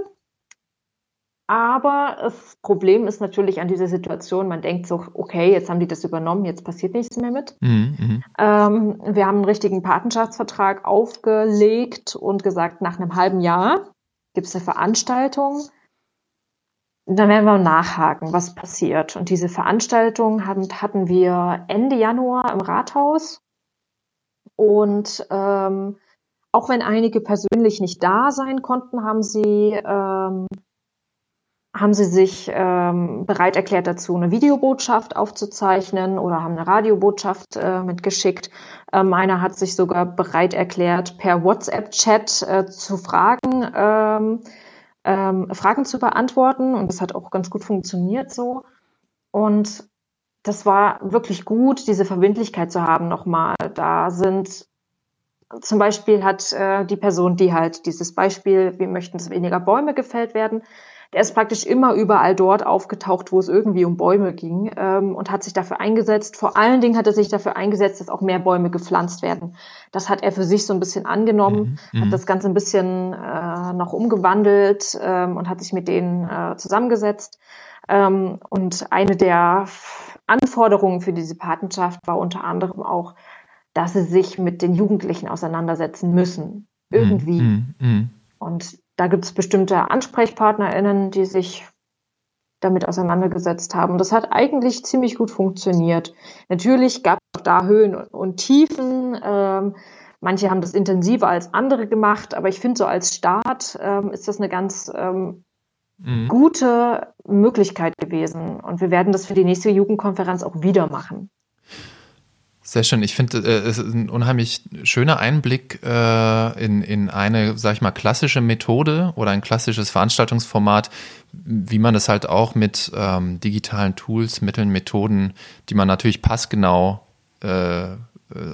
Aber 1.47 2.17
das 2.23 2.57
Problem 2.63 3.07
ist 3.07 3.21
natürlich 3.21 3.61
an 3.61 3.69
dieser 3.69 3.87
Situation, 3.87 4.49
man 4.49 4.63
denkt 4.63 4.87
so, 4.87 5.05
okay, 5.13 5.53
jetzt 5.53 5.69
haben 5.69 5.79
die 5.79 5.87
das 5.87 6.03
übernommen, 6.03 6.47
jetzt 6.47 6.65
passiert 6.65 6.95
nichts 6.95 7.19
mehr 7.19 7.31
mit. 7.31 7.55
Mhm, 7.61 7.97
mhm. 7.99 8.25
ähm, 8.39 8.99
wir 9.05 9.27
haben 9.27 9.37
einen 9.37 9.45
richtigen 9.45 9.83
Patenschaftsvertrag 9.83 10.87
aufgelegt 10.87 12.17
und 12.17 12.43
gesagt, 12.43 12.81
nach 12.81 12.99
einem 12.99 13.15
halben 13.15 13.43
Jahr 13.43 13.94
gibt 14.35 14.47
es 14.47 14.55
eine 14.55 14.65
Veranstaltung. 14.65 15.63
Dann 17.07 17.29
werden 17.29 17.45
wir 17.45 17.59
nachhaken, 17.59 18.33
was 18.33 18.55
passiert. 18.55 19.17
Und 19.17 19.29
diese 19.29 19.49
Veranstaltung 19.49 20.47
haben, 20.47 20.69
hatten 20.71 21.09
wir 21.09 21.65
Ende 21.69 21.97
Januar 21.97 22.53
im 22.53 22.61
Rathaus. 22.61 23.41
Und 24.57 25.27
ähm, 25.31 25.99
auch 26.53 26.69
wenn 26.69 26.83
einige 26.83 27.21
persönlich 27.21 27.81
nicht 27.81 28.03
da 28.03 28.31
sein 28.31 28.63
konnten, 28.63 29.05
haben 29.05 29.23
sie, 29.23 29.73
ähm, 29.75 30.47
haben 31.77 31.95
sie 31.95 32.05
sich 32.05 32.51
ähm, 32.53 33.27
bereit 33.27 33.57
erklärt 33.57 33.87
dazu, 33.87 34.15
eine 34.15 34.31
Videobotschaft 34.31 35.17
aufzuzeichnen 35.17 36.19
oder 36.19 36.43
haben 36.43 36.57
eine 36.57 36.67
Radiobotschaft 36.67 37.57
äh, 37.57 37.83
mitgeschickt. 37.83 38.51
Ähm, 38.95 39.13
einer 39.13 39.41
hat 39.41 39.57
sich 39.57 39.75
sogar 39.75 40.07
bereit 40.07 40.55
erklärt, 40.55 41.19
per 41.19 41.43
WhatsApp-Chat 41.43 42.43
äh, 42.43 42.67
zu 42.67 42.97
fragen, 42.97 43.67
ähm, 43.75 44.41
ähm, 45.03 45.49
Fragen 45.53 45.85
zu 45.85 45.99
beantworten. 45.99 46.75
Und 46.75 46.87
das 46.87 47.01
hat 47.01 47.13
auch 47.13 47.33
ganz 47.33 47.51
gut 47.51 47.65
funktioniert 47.65 48.33
so. 48.33 48.63
Und 49.33 49.89
das 50.45 50.65
war 50.65 51.01
wirklich 51.03 51.45
gut, 51.45 51.89
diese 51.89 52.05
Verbindlichkeit 52.05 52.71
zu 52.71 52.83
haben 52.83 53.09
nochmal. 53.09 53.57
Da 53.75 54.11
sind 54.11 54.69
zum 55.61 55.81
Beispiel 55.81 56.23
hat 56.23 56.53
äh, 56.53 56.85
die 56.85 56.97
Person, 56.97 57.37
die 57.37 57.53
halt 57.53 57.87
dieses 57.87 58.15
Beispiel, 58.15 58.79
wir 58.79 58.87
möchten, 58.87 59.19
dass 59.19 59.29
weniger 59.29 59.59
Bäume 59.59 59.95
gefällt 59.95 60.35
werden, 60.35 60.63
der 61.15 61.21
ist 61.21 61.33
praktisch 61.33 61.65
immer 61.65 61.95
überall 61.95 62.35
dort 62.35 62.67
aufgetaucht, 62.67 63.31
wo 63.31 63.39
es 63.39 63.49
irgendwie 63.49 63.85
um 63.85 63.97
Bäume 63.97 64.35
ging 64.35 64.73
ähm, 64.77 65.15
und 65.15 65.31
hat 65.31 65.45
sich 65.45 65.53
dafür 65.53 65.81
eingesetzt. 65.81 66.37
Vor 66.37 66.57
allen 66.57 66.81
Dingen 66.81 66.97
hat 66.97 67.07
er 67.07 67.13
sich 67.13 67.29
dafür 67.29 67.57
eingesetzt, 67.57 68.01
dass 68.01 68.09
auch 68.09 68.21
mehr 68.21 68.41
Bäume 68.41 68.69
gepflanzt 68.69 69.23
werden. 69.23 69.55
Das 69.93 70.09
hat 70.09 70.25
er 70.25 70.33
für 70.33 70.43
sich 70.43 70.67
so 70.67 70.75
ein 70.75 70.81
bisschen 70.81 71.07
angenommen, 71.07 71.79
mhm. 71.93 72.01
hat 72.01 72.07
mhm. 72.09 72.11
das 72.11 72.27
Ganze 72.27 72.49
ein 72.49 72.55
bisschen 72.55 73.13
äh, 73.13 73.73
noch 73.75 73.93
umgewandelt 73.93 74.99
ähm, 75.01 75.37
und 75.37 75.49
hat 75.49 75.61
sich 75.61 75.73
mit 75.73 75.87
denen 75.87 76.29
äh, 76.29 76.57
zusammengesetzt. 76.57 77.39
Ähm, 77.89 78.41
und 78.51 78.87
eine 78.91 79.15
der 79.15 79.67
Anforderungen 80.27 81.01
für 81.01 81.13
diese 81.13 81.37
Patenschaft 81.37 82.01
war 82.07 82.19
unter 82.19 82.43
anderem 82.43 82.83
auch, 82.83 83.15
dass 83.73 83.93
sie 83.93 84.03
sich 84.03 84.37
mit 84.41 84.63
den 84.63 84.75
Jugendlichen 84.75 85.29
auseinandersetzen 85.29 86.13
müssen. 86.13 86.67
Irgendwie. 86.91 87.41
Mm, 87.41 87.75
mm, 87.79 87.87
mm. 87.87 88.11
Und 88.39 88.84
da 88.97 89.07
gibt 89.09 89.25
es 89.25 89.33
bestimmte 89.33 89.91
AnsprechpartnerInnen, 89.91 91.11
die 91.11 91.25
sich 91.25 91.67
damit 92.61 92.89
auseinandergesetzt 92.89 93.75
haben. 93.75 93.99
Das 93.99 94.13
hat 94.13 94.33
eigentlich 94.33 94.85
ziemlich 94.85 95.17
gut 95.17 95.31
funktioniert. 95.31 96.15
Natürlich 96.49 97.03
gab 97.03 97.19
es 97.19 97.41
auch 97.41 97.45
da 97.45 97.65
Höhen 97.65 97.95
und 97.95 98.39
Tiefen. 98.39 99.21
Ähm, 99.23 99.77
manche 100.21 100.51
haben 100.51 100.63
das 100.63 100.73
intensiver 100.73 101.29
als 101.29 101.53
andere 101.53 101.87
gemacht, 101.87 102.35
aber 102.35 102.49
ich 102.49 102.61
finde, 102.61 102.79
so 102.79 102.87
als 102.87 103.15
Start 103.15 103.79
ähm, 103.81 104.11
ist 104.11 104.29
das 104.29 104.39
eine 104.39 104.49
ganz 104.49 104.91
ähm, 104.95 105.45
mhm. 105.99 106.29
gute 106.29 107.15
Möglichkeit 107.27 107.97
gewesen. 107.99 108.61
Und 108.61 108.81
wir 108.81 108.91
werden 108.91 109.13
das 109.13 109.27
für 109.27 109.35
die 109.35 109.45
nächste 109.45 109.71
Jugendkonferenz 109.71 110.43
auch 110.43 110.63
wieder 110.63 110.89
machen. 110.89 111.31
Sehr 112.67 112.83
schön. 112.83 113.03
Ich 113.03 113.15
finde, 113.15 113.39
äh, 113.39 113.69
es 113.69 113.77
ist 113.77 113.93
ein 113.93 114.09
unheimlich 114.09 114.63
schöner 114.85 115.19
Einblick 115.19 115.81
äh, 115.85 116.65
in, 116.65 116.81
in 116.81 117.11
eine, 117.11 117.59
sag 117.59 117.75
ich 117.75 117.83
mal, 117.83 117.91
klassische 117.91 118.41
Methode 118.41 119.13
oder 119.17 119.33
ein 119.33 119.43
klassisches 119.43 119.91
Veranstaltungsformat, 119.91 120.89
wie 121.33 121.79
man 121.79 121.95
es 121.95 122.09
halt 122.09 122.27
auch 122.27 122.55
mit 122.55 122.91
ähm, 122.97 123.39
digitalen 123.39 123.97
Tools, 123.97 124.41
Mitteln, 124.41 124.71
Methoden, 124.71 125.35
die 125.69 125.75
man 125.75 125.87
natürlich 125.87 126.23
passgenau 126.23 127.07
äh, 127.41 127.97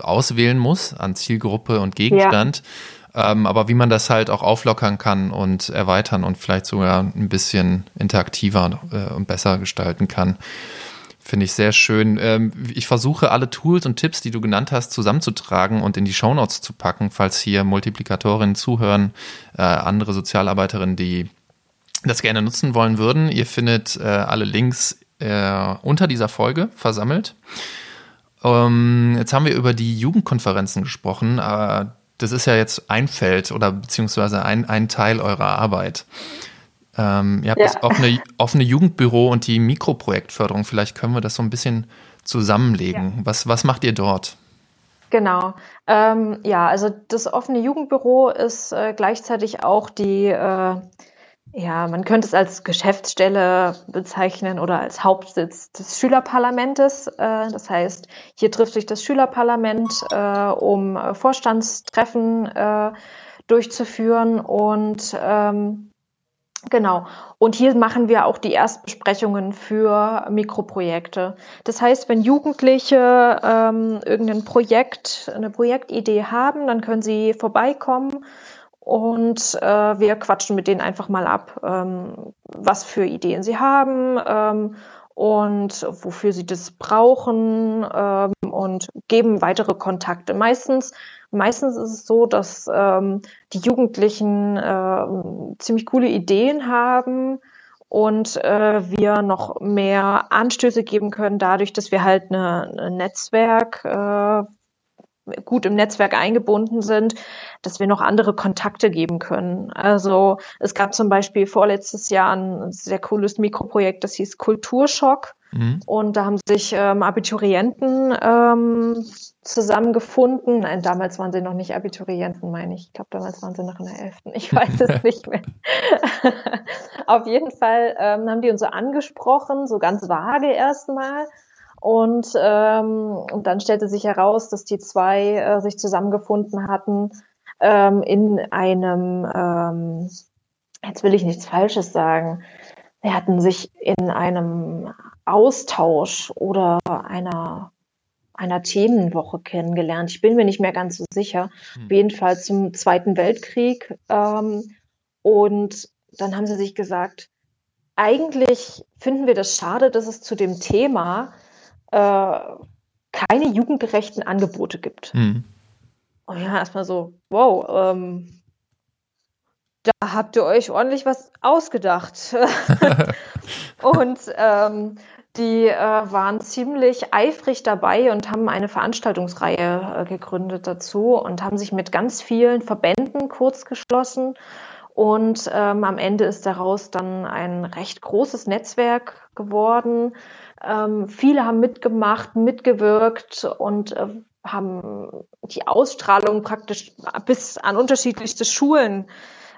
auswählen 0.00 0.58
muss 0.58 0.92
an 0.92 1.14
Zielgruppe 1.14 1.78
und 1.78 1.94
Gegenstand, 1.94 2.64
ja. 3.14 3.30
ähm, 3.30 3.46
aber 3.46 3.68
wie 3.68 3.74
man 3.74 3.90
das 3.90 4.10
halt 4.10 4.28
auch 4.28 4.42
auflockern 4.42 4.98
kann 4.98 5.30
und 5.30 5.68
erweitern 5.68 6.24
und 6.24 6.36
vielleicht 6.36 6.66
sogar 6.66 7.00
ein 7.00 7.28
bisschen 7.28 7.84
interaktiver 7.96 8.80
äh, 8.90 9.14
und 9.14 9.28
besser 9.28 9.58
gestalten 9.58 10.08
kann. 10.08 10.36
Finde 11.30 11.44
ich 11.44 11.52
sehr 11.52 11.70
schön. 11.70 12.18
Ähm, 12.20 12.50
ich 12.74 12.88
versuche 12.88 13.30
alle 13.30 13.48
Tools 13.48 13.86
und 13.86 13.94
Tipps, 13.94 14.20
die 14.20 14.32
du 14.32 14.40
genannt 14.40 14.72
hast, 14.72 14.90
zusammenzutragen 14.90 15.80
und 15.80 15.96
in 15.96 16.04
die 16.04 16.12
Shownotes 16.12 16.60
zu 16.60 16.72
packen, 16.72 17.12
falls 17.12 17.38
hier 17.38 17.62
Multiplikatorinnen 17.62 18.56
zuhören, 18.56 19.14
äh, 19.56 19.62
andere 19.62 20.12
Sozialarbeiterinnen, 20.12 20.96
die 20.96 21.30
das 22.02 22.22
gerne 22.22 22.42
nutzen 22.42 22.74
wollen 22.74 22.98
würden. 22.98 23.30
Ihr 23.30 23.46
findet 23.46 23.96
äh, 23.96 24.02
alle 24.02 24.44
Links 24.44 24.98
äh, 25.20 25.76
unter 25.82 26.08
dieser 26.08 26.28
Folge 26.28 26.68
versammelt. 26.74 27.36
Ähm, 28.42 29.14
jetzt 29.16 29.32
haben 29.32 29.44
wir 29.44 29.54
über 29.54 29.72
die 29.72 30.00
Jugendkonferenzen 30.00 30.82
gesprochen. 30.82 31.36
das 31.36 32.32
ist 32.32 32.46
ja 32.46 32.56
jetzt 32.56 32.90
ein 32.90 33.06
Feld 33.06 33.52
oder 33.52 33.70
beziehungsweise 33.70 34.44
ein, 34.44 34.68
ein 34.68 34.88
Teil 34.88 35.20
eurer 35.20 35.60
Arbeit. 35.60 36.06
Ähm, 37.00 37.40
ihr 37.42 37.52
habt 37.52 37.60
ja. 37.60 37.66
das 37.66 37.82
offene, 37.82 38.20
offene 38.36 38.62
Jugendbüro 38.62 39.30
und 39.30 39.46
die 39.46 39.58
Mikroprojektförderung. 39.58 40.64
Vielleicht 40.64 40.94
können 40.94 41.14
wir 41.14 41.22
das 41.22 41.34
so 41.34 41.42
ein 41.42 41.48
bisschen 41.48 41.86
zusammenlegen. 42.24 43.14
Ja. 43.16 43.22
Was, 43.24 43.48
was 43.48 43.64
macht 43.64 43.84
ihr 43.84 43.94
dort? 43.94 44.36
Genau. 45.08 45.54
Ähm, 45.86 46.38
ja, 46.44 46.68
also 46.68 46.90
das 47.08 47.32
offene 47.32 47.58
Jugendbüro 47.60 48.28
ist 48.28 48.72
äh, 48.72 48.92
gleichzeitig 48.94 49.64
auch 49.64 49.88
die, 49.88 50.26
äh, 50.26 50.76
ja, 51.52 51.88
man 51.88 52.04
könnte 52.04 52.28
es 52.28 52.34
als 52.34 52.64
Geschäftsstelle 52.64 53.74
bezeichnen 53.88 54.60
oder 54.60 54.78
als 54.78 55.02
Hauptsitz 55.02 55.72
des 55.72 55.98
Schülerparlamentes. 55.98 57.06
Äh, 57.08 57.50
das 57.50 57.70
heißt, 57.70 58.08
hier 58.38 58.50
trifft 58.50 58.74
sich 58.74 58.84
das 58.84 59.02
Schülerparlament, 59.02 60.04
äh, 60.12 60.50
um 60.50 60.98
Vorstandstreffen 61.14 62.46
äh, 62.46 62.92
durchzuführen 63.48 64.38
und 64.38 65.16
ähm, 65.20 65.89
Genau. 66.68 67.06
Und 67.38 67.54
hier 67.54 67.74
machen 67.74 68.08
wir 68.08 68.26
auch 68.26 68.36
die 68.36 68.52
Erstbesprechungen 68.52 69.54
für 69.54 70.26
Mikroprojekte. 70.28 71.36
Das 71.64 71.80
heißt, 71.80 72.08
wenn 72.10 72.20
Jugendliche 72.20 73.40
ähm, 73.42 74.00
irgendein 74.04 74.44
Projekt, 74.44 75.32
eine 75.34 75.48
Projektidee 75.48 76.24
haben, 76.24 76.66
dann 76.66 76.82
können 76.82 77.00
sie 77.00 77.32
vorbeikommen 77.32 78.26
und 78.80 79.58
äh, 79.62 80.00
wir 80.00 80.16
quatschen 80.16 80.54
mit 80.56 80.66
denen 80.66 80.82
einfach 80.82 81.08
mal 81.08 81.26
ab, 81.26 81.60
ähm, 81.64 82.34
was 82.44 82.84
für 82.84 83.04
Ideen 83.06 83.42
sie 83.42 83.56
haben 83.56 84.18
ähm, 84.26 84.74
und 85.14 85.86
wofür 86.02 86.32
sie 86.32 86.44
das 86.44 86.70
brauchen 86.72 87.86
ähm, 87.94 88.32
und 88.50 88.88
geben 89.08 89.40
weitere 89.40 89.74
Kontakte. 89.74 90.34
Meistens 90.34 90.92
Meistens 91.30 91.76
ist 91.76 91.90
es 91.90 92.06
so, 92.06 92.26
dass 92.26 92.68
ähm, 92.72 93.22
die 93.52 93.58
Jugendlichen 93.58 94.56
äh, 94.56 95.06
ziemlich 95.58 95.86
coole 95.86 96.08
Ideen 96.08 96.66
haben 96.66 97.38
und 97.88 98.36
äh, 98.44 98.90
wir 98.90 99.22
noch 99.22 99.60
mehr 99.60 100.32
Anstöße 100.32 100.84
geben 100.84 101.10
können, 101.10 101.38
dadurch, 101.38 101.72
dass 101.72 101.92
wir 101.92 102.02
halt 102.04 102.30
ein 102.30 102.96
Netzwerk 102.96 103.84
äh, 103.84 104.42
gut 105.44 105.66
im 105.66 105.74
Netzwerk 105.74 106.14
eingebunden 106.14 106.82
sind, 106.82 107.14
dass 107.62 107.80
wir 107.80 107.86
noch 107.86 108.00
andere 108.00 108.34
Kontakte 108.34 108.90
geben 108.90 109.18
können. 109.18 109.70
Also 109.72 110.38
es 110.58 110.74
gab 110.74 110.94
zum 110.94 111.08
Beispiel 111.08 111.46
vorletztes 111.46 112.10
Jahr 112.10 112.34
ein 112.34 112.72
sehr 112.72 112.98
cooles 112.98 113.38
Mikroprojekt, 113.38 114.04
das 114.04 114.14
hieß 114.14 114.38
Kulturschock. 114.38 115.34
Mhm. 115.52 115.80
Und 115.86 116.16
da 116.16 116.24
haben 116.24 116.38
sich 116.46 116.72
ähm, 116.76 117.02
Abiturienten 117.02 118.16
ähm, 118.20 119.04
zusammengefunden. 119.42 120.60
Nein, 120.60 120.82
damals 120.82 121.18
waren 121.18 121.32
sie 121.32 121.40
noch 121.40 121.54
nicht 121.54 121.74
Abiturienten, 121.74 122.50
meine 122.50 122.74
ich. 122.74 122.86
Ich 122.86 122.92
glaube, 122.92 123.08
damals 123.10 123.42
waren 123.42 123.54
sie 123.54 123.64
noch 123.64 123.80
in 123.80 123.86
der 123.86 124.00
11. 124.00 124.16
Ich 124.34 124.54
weiß 124.54 124.80
es 124.80 125.02
nicht 125.02 125.26
mehr. 125.26 125.42
Auf 127.06 127.26
jeden 127.26 127.50
Fall 127.50 127.96
ähm, 127.98 128.28
haben 128.28 128.42
die 128.42 128.50
uns 128.50 128.60
so 128.60 128.66
angesprochen, 128.66 129.66
so 129.66 129.78
ganz 129.78 130.08
vage 130.08 130.52
erstmal. 130.52 131.26
Und, 131.80 132.32
ähm, 132.38 133.24
und 133.32 133.46
dann 133.46 133.60
stellte 133.60 133.88
sich 133.88 134.04
heraus, 134.04 134.48
dass 134.50 134.64
die 134.64 134.78
zwei 134.78 135.36
äh, 135.36 135.60
sich 135.60 135.78
zusammengefunden 135.78 136.68
hatten 136.68 137.10
ähm, 137.60 138.02
in 138.02 138.38
einem, 138.52 139.26
ähm, 139.34 140.10
jetzt 140.84 141.02
will 141.02 141.14
ich 141.14 141.24
nichts 141.24 141.46
Falsches 141.46 141.92
sagen, 141.92 142.42
sie 143.02 143.12
hatten 143.12 143.40
sich 143.40 143.70
in 143.80 144.10
einem 144.10 144.92
Austausch 145.24 146.30
oder 146.34 146.78
einer 146.86 147.72
einer 148.40 148.62
Themenwoche 148.62 149.38
kennengelernt. 149.38 150.10
Ich 150.10 150.22
bin 150.22 150.34
mir 150.34 150.46
nicht 150.46 150.60
mehr 150.60 150.72
ganz 150.72 150.96
so 150.96 151.04
sicher. 151.12 151.50
Hm. 151.74 151.84
Auf 151.84 151.90
jeden 151.90 152.10
Fall 152.10 152.40
zum 152.40 152.72
Zweiten 152.72 153.18
Weltkrieg. 153.18 153.94
Ähm, 154.08 154.74
und 155.20 155.90
dann 156.16 156.34
haben 156.34 156.46
sie 156.46 156.56
sich 156.56 156.74
gesagt, 156.74 157.28
eigentlich 157.96 158.82
finden 158.98 159.26
wir 159.26 159.34
das 159.34 159.56
schade, 159.56 159.90
dass 159.90 160.06
es 160.06 160.22
zu 160.22 160.34
dem 160.34 160.58
Thema 160.58 161.34
äh, 161.90 162.40
keine 163.12 163.48
jugendgerechten 163.52 164.22
Angebote 164.22 164.78
gibt. 164.78 165.14
Mhm. 165.14 165.44
Und 166.26 166.38
ja, 166.38 166.58
erstmal 166.58 166.84
so, 166.84 167.14
wow, 167.28 167.92
ähm, 167.92 168.40
da 169.82 169.92
habt 170.14 170.36
ihr 170.36 170.44
euch 170.44 170.70
ordentlich 170.70 171.06
was 171.06 171.32
ausgedacht. 171.40 172.36
und 173.82 174.18
ähm, 174.36 174.96
die 175.36 175.66
äh, 175.66 175.76
waren 175.76 176.40
ziemlich 176.40 177.14
eifrig 177.14 177.62
dabei 177.62 178.12
und 178.12 178.30
haben 178.30 178.48
eine 178.48 178.68
Veranstaltungsreihe 178.68 179.96
äh, 179.96 180.04
gegründet 180.04 180.66
dazu 180.66 181.14
und 181.14 181.42
haben 181.42 181.58
sich 181.58 181.72
mit 181.72 181.92
ganz 181.92 182.20
vielen 182.20 182.62
Verbänden 182.62 183.28
kurz 183.28 183.64
geschlossen 183.64 184.34
und 184.94 185.48
ähm, 185.52 185.84
am 185.84 185.98
Ende 185.98 186.24
ist 186.24 186.44
daraus 186.46 186.90
dann 186.90 187.24
ein 187.24 187.64
recht 187.64 188.02
großes 188.02 188.46
Netzwerk 188.46 189.30
geworden. 189.34 190.14
Ähm, 190.64 191.08
viele 191.08 191.44
haben 191.44 191.60
mitgemacht, 191.60 192.36
mitgewirkt 192.36 193.44
und 193.58 193.92
äh, 193.92 194.08
haben 194.44 195.10
die 195.42 195.66
Ausstrahlung 195.66 196.42
praktisch 196.42 196.92
bis 197.26 197.58
an 197.58 197.76
unterschiedlichste 197.76 198.44
Schulen 198.44 199.06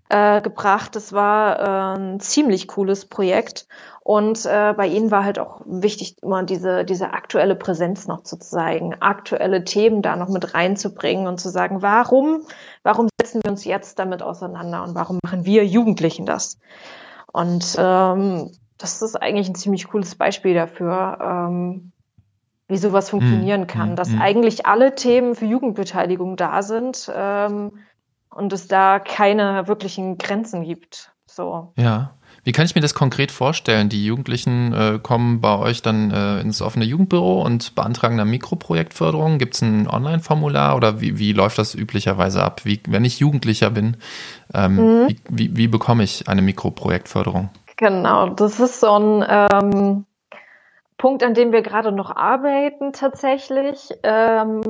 äh, 0.08 0.40
gebracht. 0.40 0.94
Das 0.94 1.12
war 1.12 1.58
äh, 1.58 1.98
ein 1.98 2.20
ziemlich 2.20 2.68
cooles 2.68 3.06
Projekt. 3.06 3.66
Und 4.04 4.44
äh, 4.46 4.74
bei 4.76 4.86
ihnen 4.88 5.10
war 5.10 5.24
halt 5.24 5.38
auch 5.38 5.60
wichtig, 5.64 6.16
immer 6.22 6.42
diese, 6.42 6.84
diese 6.84 7.12
aktuelle 7.12 7.54
Präsenz 7.54 8.08
noch 8.08 8.24
zu 8.24 8.36
zeigen, 8.36 8.94
aktuelle 9.00 9.64
Themen 9.64 10.02
da 10.02 10.16
noch 10.16 10.28
mit 10.28 10.54
reinzubringen 10.54 11.28
und 11.28 11.38
zu 11.38 11.48
sagen, 11.50 11.82
warum, 11.82 12.42
warum 12.82 13.08
setzen 13.20 13.40
wir 13.44 13.50
uns 13.52 13.64
jetzt 13.64 13.98
damit 14.00 14.22
auseinander 14.22 14.82
und 14.82 14.94
warum 14.96 15.18
machen 15.22 15.44
wir 15.44 15.64
Jugendlichen 15.64 16.26
das? 16.26 16.58
Und 17.32 17.76
ähm, 17.78 18.50
das 18.82 19.00
ist 19.00 19.16
eigentlich 19.16 19.48
ein 19.48 19.54
ziemlich 19.54 19.88
cooles 19.88 20.16
Beispiel 20.16 20.54
dafür, 20.54 21.18
ähm, 21.22 21.92
wie 22.68 22.76
sowas 22.76 23.10
funktionieren 23.10 23.66
kann, 23.66 23.92
mm, 23.92 23.96
dass 23.96 24.10
mm. 24.10 24.20
eigentlich 24.20 24.66
alle 24.66 24.94
Themen 24.94 25.34
für 25.34 25.44
Jugendbeteiligung 25.44 26.36
da 26.36 26.62
sind 26.62 27.10
ähm, 27.14 27.72
und 28.30 28.52
es 28.52 28.66
da 28.66 28.98
keine 28.98 29.68
wirklichen 29.68 30.18
Grenzen 30.18 30.64
gibt. 30.64 31.12
So. 31.26 31.72
Ja. 31.76 32.14
Wie 32.44 32.50
kann 32.50 32.66
ich 32.66 32.74
mir 32.74 32.80
das 32.80 32.94
konkret 32.94 33.30
vorstellen? 33.30 33.88
Die 33.88 34.04
Jugendlichen 34.04 34.72
äh, 34.72 34.98
kommen 35.00 35.40
bei 35.40 35.56
euch 35.58 35.80
dann 35.80 36.10
äh, 36.10 36.40
ins 36.40 36.60
offene 36.60 36.84
Jugendbüro 36.84 37.40
und 37.42 37.76
beantragen 37.76 38.16
dann 38.16 38.30
Mikroprojektförderung. 38.30 39.38
Gibt 39.38 39.54
es 39.54 39.62
ein 39.62 39.86
Online-Formular 39.86 40.74
oder 40.74 41.00
wie, 41.00 41.18
wie 41.18 41.32
läuft 41.32 41.58
das 41.58 41.74
üblicherweise 41.74 42.42
ab? 42.42 42.62
Wie, 42.64 42.80
wenn 42.88 43.04
ich 43.04 43.20
Jugendlicher 43.20 43.70
bin, 43.70 43.96
ähm, 44.54 44.74
mhm. 44.74 45.08
wie, 45.08 45.18
wie, 45.28 45.56
wie, 45.56 45.68
bekomme 45.68 46.02
ich 46.02 46.26
eine 46.26 46.42
Mikroprojektförderung? 46.42 47.50
Genau, 47.82 48.28
das 48.28 48.60
ist 48.60 48.78
so 48.78 48.96
ein 48.96 49.24
ähm, 49.28 50.06
Punkt, 50.98 51.24
an 51.24 51.34
dem 51.34 51.50
wir 51.50 51.62
gerade 51.62 51.90
noch 51.90 52.14
arbeiten 52.14 52.92
tatsächlich. 52.92 53.90
Ähm, 54.04 54.62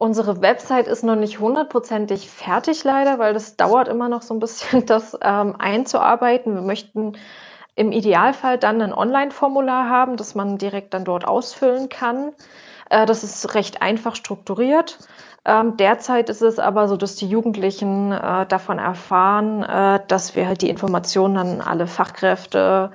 Unsere 0.00 0.40
Website 0.42 0.88
ist 0.88 1.04
noch 1.04 1.16
nicht 1.16 1.38
hundertprozentig 1.40 2.28
fertig 2.30 2.82
leider, 2.84 3.18
weil 3.20 3.34
das 3.34 3.56
dauert 3.56 3.86
immer 3.88 4.08
noch 4.08 4.22
so 4.22 4.34
ein 4.34 4.40
bisschen, 4.40 4.84
das 4.86 5.16
ähm, 5.22 5.54
einzuarbeiten. 5.58 6.54
Wir 6.54 6.62
möchten 6.62 7.16
im 7.76 7.92
Idealfall 7.92 8.58
dann 8.58 8.82
ein 8.82 8.92
Online-Formular 8.92 9.88
haben, 9.88 10.16
das 10.16 10.34
man 10.34 10.58
direkt 10.58 10.94
dann 10.94 11.04
dort 11.04 11.26
ausfüllen 11.26 11.88
kann. 11.88 12.32
Äh, 12.90 13.06
das 13.06 13.24
ist 13.24 13.54
recht 13.54 13.82
einfach 13.82 14.16
strukturiert. 14.16 14.98
Ähm, 15.44 15.76
derzeit 15.76 16.28
ist 16.28 16.42
es 16.42 16.58
aber 16.58 16.88
so, 16.88 16.96
dass 16.96 17.16
die 17.16 17.28
Jugendlichen 17.28 18.12
äh, 18.12 18.46
davon 18.46 18.78
erfahren, 18.78 19.62
äh, 19.62 20.00
dass 20.06 20.36
wir 20.36 20.46
halt 20.46 20.62
die 20.62 20.68
Informationen 20.68 21.36
an 21.36 21.60
alle 21.60 21.86
Fachkräfte, 21.86 22.90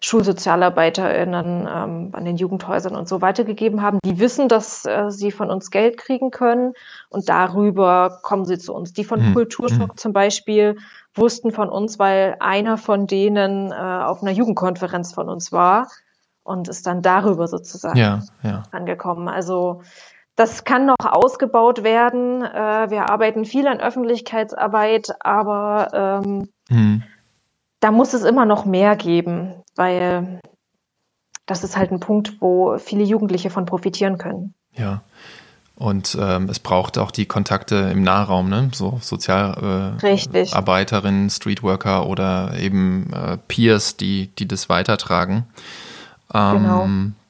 SchulsozialarbeiterInnen 0.00 1.68
ähm, 1.68 2.10
an 2.12 2.24
den 2.24 2.36
Jugendhäusern 2.36 2.94
und 2.94 3.08
so 3.08 3.20
weitergegeben 3.20 3.82
haben. 3.82 3.98
Die 4.04 4.20
wissen, 4.20 4.48
dass 4.48 4.84
äh, 4.84 5.10
sie 5.10 5.32
von 5.32 5.50
uns 5.50 5.70
Geld 5.70 5.98
kriegen 5.98 6.30
können 6.30 6.74
und 7.10 7.28
darüber 7.28 8.20
kommen 8.22 8.44
sie 8.44 8.58
zu 8.58 8.74
uns. 8.74 8.92
Die 8.92 9.04
von 9.04 9.30
mhm. 9.30 9.34
Kulturschock 9.34 9.92
mhm. 9.92 9.96
zum 9.96 10.12
Beispiel 10.12 10.76
wussten 11.14 11.50
von 11.50 11.68
uns, 11.68 11.98
weil 11.98 12.36
einer 12.38 12.78
von 12.78 13.06
denen 13.06 13.72
äh, 13.72 13.74
auf 13.74 14.22
einer 14.22 14.30
Jugendkonferenz 14.30 15.12
von 15.12 15.28
uns 15.28 15.52
war 15.52 15.88
und 16.48 16.68
ist 16.68 16.86
dann 16.86 17.02
darüber 17.02 17.46
sozusagen 17.46 17.98
ja, 17.98 18.22
ja. 18.42 18.64
angekommen. 18.72 19.28
Also 19.28 19.82
das 20.34 20.64
kann 20.64 20.86
noch 20.86 21.04
ausgebaut 21.04 21.82
werden. 21.82 22.42
Äh, 22.42 22.90
wir 22.90 23.10
arbeiten 23.10 23.44
viel 23.44 23.66
an 23.66 23.80
Öffentlichkeitsarbeit, 23.80 25.14
aber 25.20 26.22
ähm, 26.24 26.48
mhm. 26.70 27.02
da 27.80 27.90
muss 27.90 28.14
es 28.14 28.24
immer 28.24 28.44
noch 28.44 28.64
mehr 28.64 28.96
geben 28.96 29.62
weil 29.78 30.40
das 31.46 31.64
ist 31.64 31.78
halt 31.78 31.90
ein 31.92 32.00
Punkt, 32.00 32.40
wo 32.40 32.76
viele 32.78 33.04
Jugendliche 33.04 33.48
von 33.48 33.64
profitieren 33.64 34.18
können. 34.18 34.52
Ja. 34.76 35.00
Und 35.76 36.18
ähm, 36.20 36.50
es 36.50 36.58
braucht 36.58 36.98
auch 36.98 37.12
die 37.12 37.26
Kontakte 37.26 37.76
im 37.92 38.02
Nahraum, 38.02 38.48
ne? 38.48 38.70
So 38.74 38.98
Sozialarbeiterinnen, 39.00 41.28
äh, 41.28 41.30
Streetworker 41.30 42.08
oder 42.08 42.58
eben 42.58 43.12
äh, 43.12 43.38
Peers, 43.46 43.96
die, 43.96 44.26
die 44.26 44.48
das 44.48 44.68
weitertragen. 44.68 45.46
Ähm, 46.32 46.56
genau. 46.56 46.88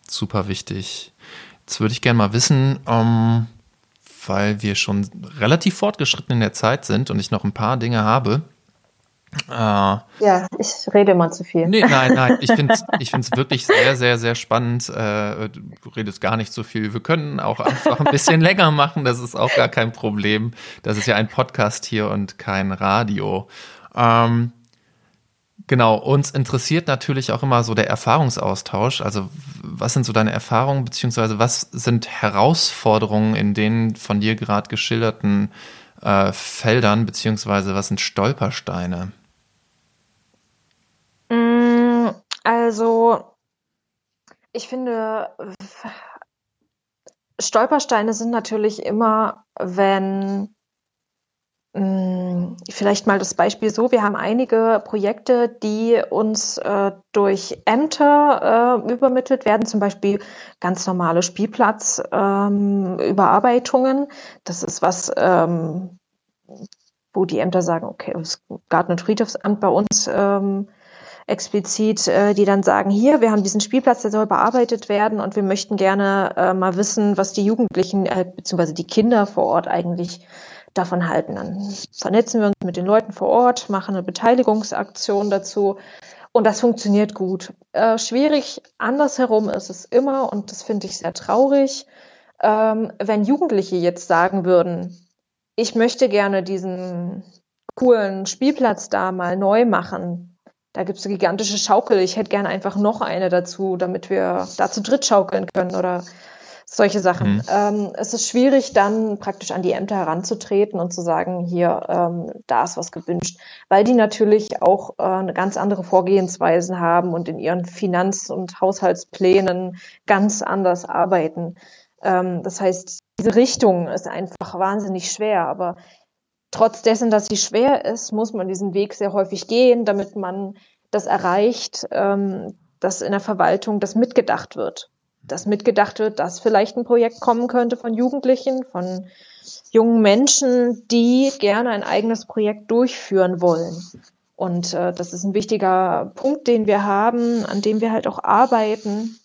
Super 0.09 0.49
wichtig. 0.49 1.13
Jetzt 1.61 1.81
würde 1.81 1.93
ich 1.93 2.01
gerne 2.01 2.19
mal 2.19 2.33
wissen, 2.33 2.79
ähm, 2.87 3.47
weil 4.27 4.63
wir 4.63 4.75
schon 4.75 5.09
relativ 5.39 5.77
fortgeschritten 5.77 6.33
in 6.33 6.41
der 6.41 6.53
Zeit 6.53 6.85
sind 6.85 7.11
und 7.11 7.19
ich 7.19 7.31
noch 7.31 7.45
ein 7.45 7.53
paar 7.53 7.77
Dinge 7.77 8.03
habe, 8.03 8.43
äh, 9.49 9.53
ja, 9.53 10.47
ich 10.59 10.93
rede 10.93 11.15
mal 11.15 11.31
zu 11.31 11.45
viel. 11.45 11.67
Nee, 11.69 11.83
nein, 11.83 12.15
nein, 12.15 12.39
ich 12.41 12.51
finde 12.55 12.75
es 12.75 12.85
ich 12.99 13.11
find's 13.11 13.31
wirklich 13.37 13.67
sehr, 13.67 13.95
sehr, 13.97 14.19
sehr 14.19 14.35
spannend. 14.35 14.89
Äh, 14.89 15.49
du 15.51 15.89
redest 15.95 16.21
gar 16.21 16.37
nicht 16.37 16.53
so 16.53 16.63
viel. 16.63 16.93
Wir 16.93 17.01
können 17.01 17.39
auch 17.41 17.61
einfach 17.61 18.01
ein 18.01 18.11
bisschen 18.11 18.41
länger 18.41 18.71
machen, 18.71 19.05
das 19.05 19.21
ist 19.21 19.35
auch 19.35 19.55
gar 19.55 19.69
kein 19.69 19.93
Problem. 19.93 20.53
Das 20.83 20.97
ist 20.97 21.07
ja 21.07 21.17
ein 21.17 21.29
Podcast 21.29 21.85
hier 21.85 22.09
und 22.09 22.39
kein 22.39 22.73
Radio. 22.73 23.49
Ähm, 23.95 24.53
genau, 25.69 25.97
uns 25.97 26.33
interessiert 26.33 26.89
natürlich 26.89 27.31
auch 27.31 27.45
immer 27.45 27.63
so 27.63 27.75
der 27.75 27.89
Erfahrungsaustausch. 27.89 29.01
Also, 29.01 29.29
was 29.63 29.95
sind 29.95 30.05
so 30.05 30.13
deine 30.13 30.33
Erfahrungen, 30.33 30.85
beziehungsweise 30.85 31.39
was 31.39 31.61
sind 31.61 32.09
Herausforderungen 32.09 33.37
in 33.37 33.55
den 33.55 33.95
von 33.95 34.21
dir 34.21 34.35
gerade 34.35 34.69
geschilderten 34.69 35.53
äh, 36.03 36.33
Feldern, 36.33 37.07
beziehungsweise 37.07 37.75
was 37.75 37.89
sind 37.89 38.01
Stolpersteine? 38.01 39.13
Mm, 41.31 42.09
also, 42.43 43.37
ich 44.53 44.69
finde, 44.69 45.29
Stolpersteine 47.41 48.15
sind 48.15 48.31
natürlich 48.31 48.85
immer, 48.85 49.45
wenn 49.61 50.55
mm, 51.75 52.08
Vielleicht 52.71 53.07
mal 53.07 53.19
das 53.19 53.33
Beispiel 53.33 53.71
so, 53.71 53.93
wir 53.93 54.03
haben 54.03 54.15
einige 54.15 54.83
Projekte, 54.85 55.49
die 55.49 56.03
uns 56.11 56.59
äh, 56.59 56.93
durch 57.13 57.63
Ämter 57.65 58.85
äh, 58.87 58.93
übermittelt 58.93 59.47
werden, 59.47 59.65
zum 59.65 59.81
Beispiel 59.81 60.19
ganz 60.61 60.87
normale 60.87 61.23
Spielplatzüberarbeitungen. 61.23 63.99
Ähm, 63.99 64.07
das 64.45 64.63
ist 64.63 64.83
was, 64.83 65.11
ähm, 65.17 65.99
wo 67.15 67.25
die 67.25 67.39
Ämter 67.39 67.63
sagen, 67.63 67.87
okay, 67.87 68.13
das 68.15 68.43
Garten- 68.69 68.93
und 68.93 69.01
Friedhofsamt 69.01 69.61
bei 69.61 69.69
uns 69.69 70.11
ähm, 70.13 70.69
explizit, 71.27 72.07
äh, 72.07 72.35
die 72.35 72.45
dann 72.45 72.63
sagen, 72.63 72.91
hier, 72.91 73.23
wir 73.23 73.31
haben 73.31 73.43
diesen 73.43 73.61
Spielplatz, 73.61 74.03
der 74.03 74.11
soll 74.11 74.27
bearbeitet 74.27 74.91
werden 74.91 75.21
und 75.21 75.37
wir 75.37 75.43
möchten 75.43 75.77
gerne 75.77 76.35
äh, 76.37 76.55
mal 76.55 76.77
wissen, 76.77 77.17
was 77.17 77.33
die 77.33 77.45
Jugendlichen 77.45 78.07
äh, 78.07 78.27
bzw. 78.37 78.73
die 78.73 78.87
Kinder 78.87 79.27
vor 79.27 79.45
Ort 79.45 79.69
eigentlich 79.69 80.27
davon 80.79 81.09
halten. 81.09 81.35
Dann 81.35 81.75
vernetzen 81.93 82.41
wir 82.41 82.49
uns 82.49 82.57
mit 82.65 82.77
den 82.77 82.87
Leuten 82.87 83.13
vor 83.13 83.29
Ort, 83.29 83.69
machen 83.69 83.95
eine 83.95 84.03
Beteiligungsaktion 84.03 85.29
dazu 85.31 85.77
und 86.33 86.45
das 86.45 86.61
funktioniert 86.61 87.15
gut. 87.15 87.53
Äh, 87.73 87.99
schwierig 87.99 88.63
andersherum 88.79 89.49
ist 89.49 89.71
es 89.71 89.85
immer 89.85 90.33
und 90.33 90.51
das 90.51 90.63
finde 90.63 90.87
ich 90.87 90.99
sehr 90.99 91.13
traurig, 91.13 91.87
ähm, 92.41 92.93
wenn 93.03 93.25
Jugendliche 93.25 93.77
jetzt 93.77 94.07
sagen 94.09 94.45
würden, 94.45 94.97
ich 95.57 95.75
möchte 95.75 96.09
gerne 96.09 96.43
diesen 96.43 97.25
coolen 97.75 98.27
Spielplatz 98.27 98.89
da 98.89 99.13
mal 99.13 99.37
neu 99.37 99.65
machen. 99.65 100.39
Da 100.73 100.85
gibt 100.85 100.99
es 100.99 101.07
eine 101.07 101.15
gigantische 101.15 101.59
Schaukel. 101.59 101.99
Ich 101.99 102.17
hätte 102.17 102.31
gerne 102.31 102.49
einfach 102.49 102.77
noch 102.77 103.01
eine 103.01 103.29
dazu, 103.29 103.77
damit 103.77 104.11
wir 104.11 104.47
da 104.57 104.71
zu 104.71 104.81
dritt 104.83 105.05
schaukeln 105.05 105.47
können 105.53 105.75
oder 105.75 106.05
Solche 106.71 107.01
Sachen. 107.01 107.37
Mhm. 107.37 107.43
Ähm, 107.49 107.93
es 107.97 108.13
ist 108.13 108.29
schwierig, 108.29 108.75
dann 108.75 109.19
praktisch 109.19 109.53
an 109.53 109.63
die 109.63 109.73
Ämter 109.73 109.97
heranzutreten 109.97 110.79
und 110.79 110.93
zu 110.93 111.01
sagen, 111.01 111.47
hier, 111.47 111.87
ähm, 111.89 112.31
da 112.47 112.65
ist 112.65 112.77
was 112.77 112.93
gewünscht, 112.93 113.41
weil 113.71 113.85
die 113.85 113.95
natürlich 113.95 114.61
auch 114.61 114.91
äh, 114.99 115.03
eine 115.03 115.33
ganz 115.33 115.57
andere 115.57 115.83
Vorgehensweisen 115.83 116.79
haben 116.79 117.15
und 117.15 117.27
in 117.27 117.39
ihren 117.39 117.65
Finanz- 117.65 118.29
und 118.29 118.61
Haushaltsplänen 118.61 119.79
ganz 120.07 120.43
anders 120.43 120.85
arbeiten. 120.85 121.57
Ähm, 122.03 122.43
das 122.43 122.61
heißt, 122.61 123.01
diese 123.19 123.35
Richtung 123.35 123.89
ist 123.89 124.07
einfach 124.07 124.59
wahnsinnig 124.59 125.11
schwer, 125.11 125.49
aber 125.49 125.77
trotz 126.51 126.83
dessen, 126.83 127.11
dass 127.11 127.29
sie 127.29 127.39
schwer 127.39 127.87
ist, 127.87 128.13
muss 128.13 128.35
man 128.35 128.47
diesen 128.47 128.75
Weg 128.75 128.93
sehr 128.93 129.15
häufig 129.15 129.49
gehen, 129.49 129.87
damit 129.87 130.17
man 130.17 130.55
das 130.91 131.07
erreicht, 131.07 131.87
ähm, 131.93 132.59
dass 132.79 133.01
in 133.01 133.13
der 133.13 133.21
Verwaltung 133.21 133.81
das 133.81 133.95
mitgedacht 133.95 134.55
wird 134.55 134.91
dass 135.29 135.47
mitgedacht 135.47 135.99
wird, 135.99 136.19
dass 136.19 136.41
vielleicht 136.41 136.77
ein 136.77 136.85
Projekt 136.85 137.21
kommen 137.21 137.47
könnte 137.47 137.77
von 137.77 137.95
Jugendlichen, 137.95 138.65
von 138.65 139.07
jungen 139.71 140.03
Menschen, 140.03 140.87
die 140.89 141.31
gerne 141.39 141.71
ein 141.71 141.83
eigenes 141.83 142.27
Projekt 142.27 142.71
durchführen 142.71 143.41
wollen. 143.41 143.77
Und 144.37 144.73
äh, 144.75 144.93
das 144.93 145.13
ist 145.13 145.25
ein 145.25 145.35
wichtiger 145.35 146.13
Punkt, 146.15 146.47
den 146.47 146.67
wir 146.67 146.85
haben, 146.85 147.45
an 147.45 147.61
dem 147.61 147.81
wir 147.81 147.93
halt 147.93 148.07
auch 148.07 148.23
arbeiten, 148.23 149.19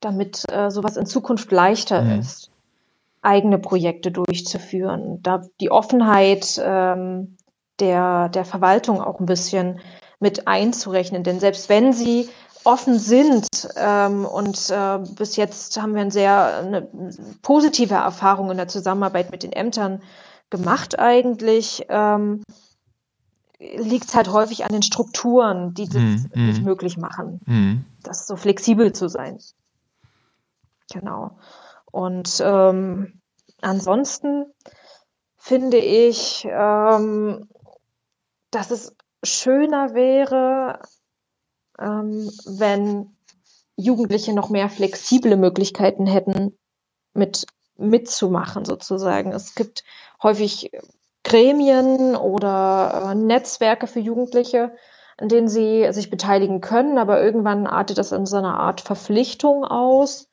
damit 0.00 0.42
äh, 0.50 0.70
sowas 0.70 0.96
in 0.96 1.06
Zukunft 1.06 1.52
leichter 1.52 2.02
mhm. 2.02 2.20
ist, 2.20 2.50
eigene 3.20 3.58
Projekte 3.58 4.10
durchzuführen. 4.10 5.22
Da 5.22 5.42
die 5.60 5.70
Offenheit 5.70 6.60
ähm, 6.62 7.36
der, 7.78 8.28
der 8.30 8.44
Verwaltung 8.44 9.00
auch 9.00 9.20
ein 9.20 9.26
bisschen 9.26 9.80
mit 10.18 10.48
einzurechnen. 10.48 11.24
Denn 11.24 11.40
selbst 11.40 11.68
wenn 11.68 11.92
sie 11.92 12.28
offen 12.64 12.98
sind 12.98 13.48
ähm, 13.76 14.24
und 14.24 14.70
äh, 14.70 14.98
bis 15.16 15.36
jetzt 15.36 15.80
haben 15.80 15.94
wir 15.94 16.02
eine 16.02 16.10
sehr 16.10 16.56
eine 16.58 16.88
positive 17.42 17.94
Erfahrung 17.94 18.50
in 18.50 18.56
der 18.56 18.68
Zusammenarbeit 18.68 19.30
mit 19.30 19.42
den 19.42 19.52
Ämtern 19.52 20.02
gemacht 20.50 20.98
eigentlich, 20.98 21.86
ähm, 21.88 22.42
liegt 23.58 24.08
es 24.08 24.14
halt 24.14 24.28
häufig 24.28 24.64
an 24.64 24.72
den 24.72 24.82
Strukturen, 24.82 25.74
die 25.74 25.88
das 25.88 26.02
mm, 26.02 26.46
nicht 26.46 26.62
möglich 26.62 26.96
machen, 26.96 27.40
mm. 27.46 27.84
das 28.02 28.26
so 28.26 28.36
flexibel 28.36 28.92
zu 28.92 29.08
sein. 29.08 29.38
Genau. 30.92 31.38
Und 31.90 32.42
ähm, 32.44 33.20
ansonsten 33.60 34.46
finde 35.36 35.78
ich, 35.78 36.46
ähm, 36.50 37.48
dass 38.50 38.70
es 38.70 38.94
schöner 39.22 39.94
wäre, 39.94 40.80
wenn 41.78 43.16
Jugendliche 43.76 44.32
noch 44.34 44.50
mehr 44.50 44.68
flexible 44.68 45.36
Möglichkeiten 45.36 46.06
hätten, 46.06 46.56
mit 47.14 47.46
mitzumachen 47.76 48.64
sozusagen. 48.64 49.32
Es 49.32 49.54
gibt 49.54 49.84
häufig 50.22 50.70
Gremien 51.24 52.16
oder 52.16 53.10
äh, 53.10 53.14
Netzwerke 53.14 53.86
für 53.86 54.00
Jugendliche, 54.00 54.72
in 55.20 55.28
denen 55.28 55.48
sie 55.48 55.86
sich 55.92 56.10
beteiligen 56.10 56.60
können, 56.60 56.98
aber 56.98 57.22
irgendwann 57.22 57.66
artet 57.66 57.98
das 57.98 58.12
in 58.12 58.26
so 58.26 58.36
einer 58.36 58.58
Art 58.58 58.80
Verpflichtung 58.80 59.64
aus. 59.64 60.28